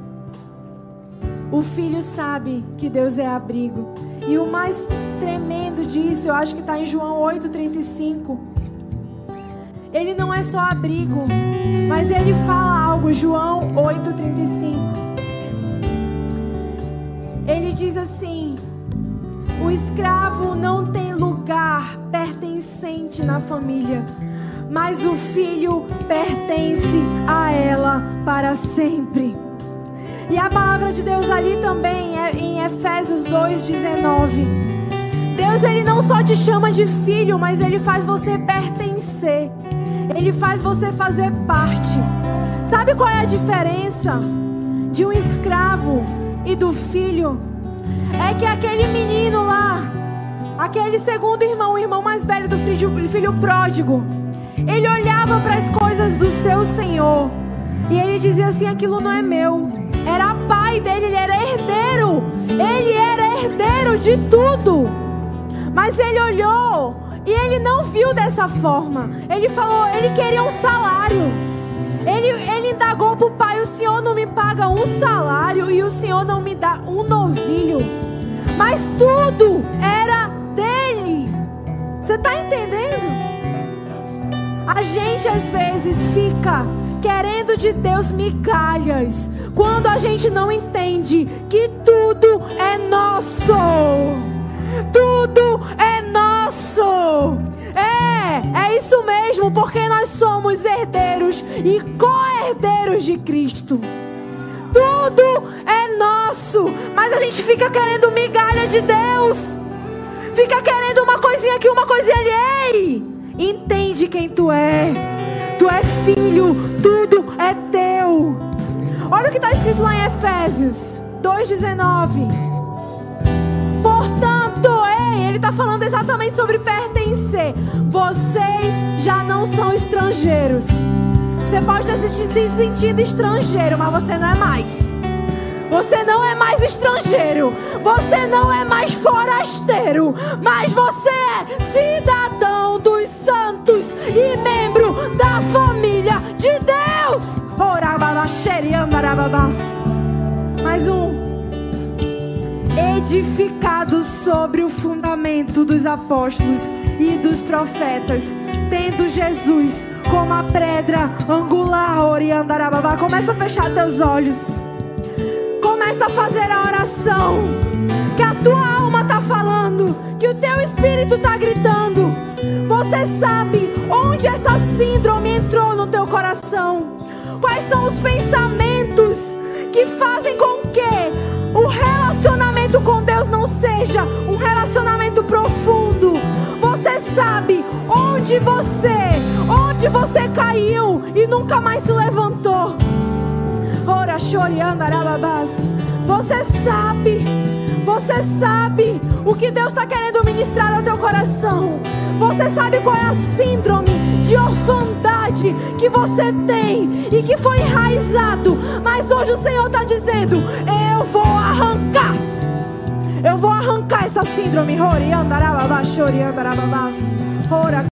O 1.53 1.63
filho 1.63 2.01
sabe 2.01 2.65
que 2.79 2.89
Deus 2.89 3.19
é 3.19 3.27
abrigo. 3.27 3.95
E 4.27 4.39
o 4.39 4.47
mais 4.47 4.89
tremendo 5.21 5.85
disso, 5.85 6.29
eu 6.29 6.35
acho 6.35 6.55
que 6.55 6.61
está 6.61 6.79
em 6.79 6.87
João 6.87 7.21
8,35. 7.21 8.56
Ele 9.97 10.13
não 10.13 10.33
é 10.33 10.43
só 10.43 10.59
abrigo, 10.59 11.23
mas 11.89 12.11
ele 12.11 12.35
fala 12.47 12.85
algo, 12.85 13.11
João 13.11 13.73
8,35. 13.73 14.77
Ele 17.49 17.73
diz 17.73 17.97
assim: 17.97 18.57
o 19.65 19.71
escravo 19.71 20.55
não 20.55 20.85
tem 20.85 21.15
lugar 21.15 21.97
pertencente 22.13 23.23
na 23.23 23.41
família, 23.41 24.05
mas 24.71 25.07
o 25.07 25.15
filho 25.15 25.87
pertence 26.07 27.03
a 27.27 27.51
ela 27.51 28.05
para 28.23 28.55
sempre. 28.55 29.35
E 30.29 30.37
a 30.37 30.51
palavra 30.51 30.93
de 30.93 31.03
Deus 31.03 31.31
ali 31.31 31.57
também 31.63 32.19
é 32.19 32.33
em 32.33 32.63
Efésios 32.63 33.25
2:19. 33.25 34.47
Deus 35.39 35.63
ele 35.63 35.83
não 35.83 36.03
só 36.03 36.23
te 36.23 36.37
chama 36.37 36.71
de 36.71 36.87
filho, 36.87 37.39
mas 37.39 37.61
ele 37.63 37.79
faz 37.79 38.05
você 38.05 38.37
pertencer. 38.37 39.51
Ele 40.15 40.33
faz 40.33 40.63
você 40.63 40.93
fazer 40.93 41.31
parte. 41.47 41.99
Sabe 42.65 42.95
qual 42.95 43.09
é 43.09 43.21
a 43.21 43.25
diferença 43.25 44.21
de 44.93 45.05
um 45.05 45.13
escravo 45.13 46.03
e 46.45 46.55
do 46.55 46.73
filho? 46.73 47.41
É 48.29 48.35
que 48.35 48.47
aquele 48.47 48.87
menino 48.89 49.43
lá, 49.43 49.83
aquele 50.59 50.99
segundo 50.99 51.43
irmão, 51.43 51.75
o 51.75 51.79
irmão 51.79 52.03
mais 52.03 52.27
velho 52.27 52.49
do 52.49 52.57
filho, 52.57 53.09
filho 53.09 53.33
pródigo, 53.35 54.05
ele 54.57 54.89
olhava 54.89 55.41
para 55.41 55.55
as 55.55 55.69
coisas 55.69 56.17
do 56.17 56.31
seu 56.31 56.65
senhor 56.65 57.31
e 57.91 57.99
ele 57.99 58.19
dizia 58.19 58.49
assim: 58.49 58.67
aquilo 58.67 59.01
não 59.01 59.13
é 59.13 59.23
meu. 59.23 59.71
Era 60.07 60.35
pai 60.49 60.81
dele, 60.81 61.07
ele 61.07 61.17
era 61.17 61.35
herdeiro. 61.35 62.23
Ele 62.51 62.93
era 62.93 63.43
herdeiro 63.43 63.99
de 63.99 64.17
tudo. 64.29 64.89
Mas 65.73 65.99
ele 65.99 66.21
olhou 66.21 66.97
e 67.27 67.31
ele 67.31 67.59
não 67.59 67.83
viu 67.83 68.15
dessa 68.15 68.49
forma. 68.49 69.11
Ele 69.29 69.49
falou, 69.49 69.87
ele 69.89 70.11
queria 70.11 70.43
um 70.43 70.51
salário. 70.51 71.21
Ele, 72.07 72.29
ele 72.29 72.71
indagou 72.71 73.17
para 73.17 73.27
o 73.27 73.31
pai: 73.33 73.61
o 73.61 73.67
senhor 73.67 74.01
não 74.01 74.15
me 74.15 74.27
paga 74.27 74.69
um 74.69 74.87
salário 75.01 75.69
e 75.69 75.83
o 75.83 75.91
senhor 75.91 76.25
não 76.25 76.41
me 76.41 76.55
dá 76.55 76.81
um 76.87 77.03
novilho. 77.03 77.79
Mas 78.57 78.89
tudo 78.97 79.65
era 79.83 80.29
dele. 80.55 81.29
Você 82.01 82.15
está 82.15 82.33
entendendo? 82.39 83.07
A 84.69 84.83
gente 84.83 85.27
às 85.27 85.51
vezes 85.51 86.09
fica 86.09 86.65
querendo 87.03 87.57
de 87.57 87.73
Deus 87.73 88.13
migalhas, 88.13 89.31
quando 89.55 89.87
a 89.87 89.99
gente 89.99 90.31
não 90.31 90.51
entende 90.51 91.29
que 91.49 91.69
tudo 91.85 92.43
é 92.59 92.79
nosso. 92.79 94.36
Tudo 94.93 95.61
é 95.79 96.03
nosso. 96.03 97.39
É, 97.75 98.67
é 98.67 98.77
isso 98.77 99.03
mesmo, 99.05 99.51
porque 99.51 99.89
nós 99.89 100.09
somos 100.09 100.65
herdeiros 100.65 101.45
e 101.65 101.81
co-herdeiros 101.99 103.05
de 103.05 103.19
Cristo. 103.19 103.81
Tudo 104.73 105.49
é 105.67 105.97
nosso, 105.97 106.67
mas 106.95 107.13
a 107.13 107.19
gente 107.19 107.43
fica 107.43 107.71
querendo 107.71 108.11
migalha 108.13 108.67
de 108.67 108.81
Deus. 108.81 109.59
Fica 110.35 110.61
querendo 110.61 111.03
uma 111.03 111.19
coisinha 111.19 111.57
aqui, 111.57 111.69
uma 111.69 111.87
coisinha 111.87 112.17
ali. 112.17 112.31
Ei, 112.73 113.03
entende 113.39 114.09
quem 114.09 114.29
tu 114.29 114.51
é 114.51 114.93
Tu 115.59 115.67
é 115.69 115.83
filho, 116.05 116.55
tudo 116.83 117.33
é 117.39 117.55
teu. 117.73 118.37
Olha 119.11 119.29
o 119.29 119.31
que 119.31 119.39
está 119.39 119.53
escrito 119.53 119.81
lá 119.81 119.95
em 119.97 120.05
Efésios 120.05 121.01
2,19. 121.23 122.56
Ele 125.23 125.37
está 125.37 125.53
falando 125.53 125.83
exatamente 125.83 126.37
sobre 126.37 126.59
pertencer. 126.59 127.55
Vocês 127.89 128.75
já 128.99 129.23
não 129.23 129.47
são 129.47 129.73
estrangeiros. 129.73 130.67
Você 131.47 131.61
pode 131.61 131.87
ter 131.87 131.99
se 131.99 132.09
sentido 132.57 133.01
estrangeiro, 133.01 133.79
mas 133.79 134.03
você 134.03 134.19
não 134.19 134.29
é 134.29 134.35
mais. 134.35 134.95
Você 135.71 136.03
não 136.05 136.25
é 136.25 136.35
mais 136.35 136.63
estrangeiro. 136.63 137.53
Você 137.83 138.27
não 138.27 138.53
é 138.53 138.65
mais 138.65 138.95
forasteiro. 138.95 140.15
Mas 140.43 140.73
você 140.73 141.11
é 141.11 141.63
cidadão 141.63 142.81
dos 142.81 143.09
santos 143.09 143.95
e 144.09 144.37
membro 144.39 144.93
da 145.17 145.41
família 145.43 146.21
de 146.39 146.51
Deus. 146.61 147.43
Mais 150.63 150.87
um. 150.89 151.26
Edificado 152.77 154.03
sobre 154.03 154.63
o 154.63 154.69
fundamento 154.69 155.65
dos 155.65 155.87
apóstolos 155.87 156.71
e 157.01 157.17
dos 157.17 157.41
profetas, 157.41 158.37
tendo 158.69 159.09
Jesus 159.09 159.87
como 160.11 160.35
a 160.35 160.43
pedra 160.43 161.11
angular, 161.27 162.05
Oriandarababá. 162.05 162.99
Começa 162.99 163.33
a 163.33 163.35
fechar 163.35 163.73
teus 163.73 164.01
olhos. 164.01 164.59
Começa 165.63 166.07
a 166.07 166.11
fazer 166.11 166.51
a 166.51 166.65
oração. 166.65 167.39
Que 168.15 168.23
a 168.23 168.35
tua 168.35 168.83
alma 168.83 169.01
está 169.03 169.23
falando. 169.23 169.97
Que 170.19 170.29
o 170.29 170.35
teu 170.35 170.61
espírito 170.61 171.15
está 171.15 171.39
gritando. 171.39 172.15
Você 172.69 173.07
sabe 173.19 173.73
onde 173.91 174.27
essa 174.27 174.59
síndrome 174.77 175.37
entrou 175.37 175.75
no 175.75 175.87
teu 175.87 176.07
coração. 176.07 176.99
Quais 177.41 177.65
são 177.65 177.85
os 177.85 177.99
pensamentos 177.99 179.37
que 179.73 179.87
fazem 179.87 180.37
com 180.37 180.69
que 180.69 180.81
o 181.55 181.67
relacionamento 181.67 182.36
com 182.81 183.03
Deus 183.03 183.29
não 183.29 183.47
seja 183.47 184.03
um 184.05 184.37
relacionamento 184.37 185.23
profundo. 185.25 186.15
Você 186.61 187.01
sabe 187.01 187.65
onde 187.89 188.39
você, 188.39 188.97
onde 189.49 189.89
você 189.89 190.29
caiu 190.29 191.03
e 191.15 191.27
nunca 191.27 191.61
mais 191.61 191.83
se 191.83 191.93
levantou. 191.93 192.77
Ora. 193.87 194.07
Você 196.07 196.45
sabe, 196.45 197.23
você 197.85 198.23
sabe 198.23 199.01
o 199.27 199.35
que 199.35 199.51
Deus 199.51 199.69
está 199.69 199.87
querendo 199.87 200.25
ministrar 200.25 200.75
ao 200.75 200.83
teu 200.83 200.97
coração. 200.97 201.81
Você 202.19 202.51
sabe 202.51 202.81
qual 202.81 202.97
é 202.97 203.07
a 203.11 203.15
síndrome 203.15 203.91
de 204.23 204.37
orfandade 204.37 205.55
que 205.79 205.91
você 205.91 206.33
tem 206.47 207.09
e 207.13 207.23
que 207.23 207.37
foi 207.37 207.61
enraizado. 207.61 208.57
Mas 208.83 209.11
hoje 209.11 209.33
o 209.33 209.39
Senhor 209.39 209.67
está 209.67 209.85
dizendo: 209.85 210.37
Eu 210.97 211.05
vou 211.05 211.23
arrancar. 211.23 212.15
Eu 213.27 213.37
vou 213.37 213.51
arrancar 213.51 214.05
essa 214.05 214.25
síndrome. 214.25 214.77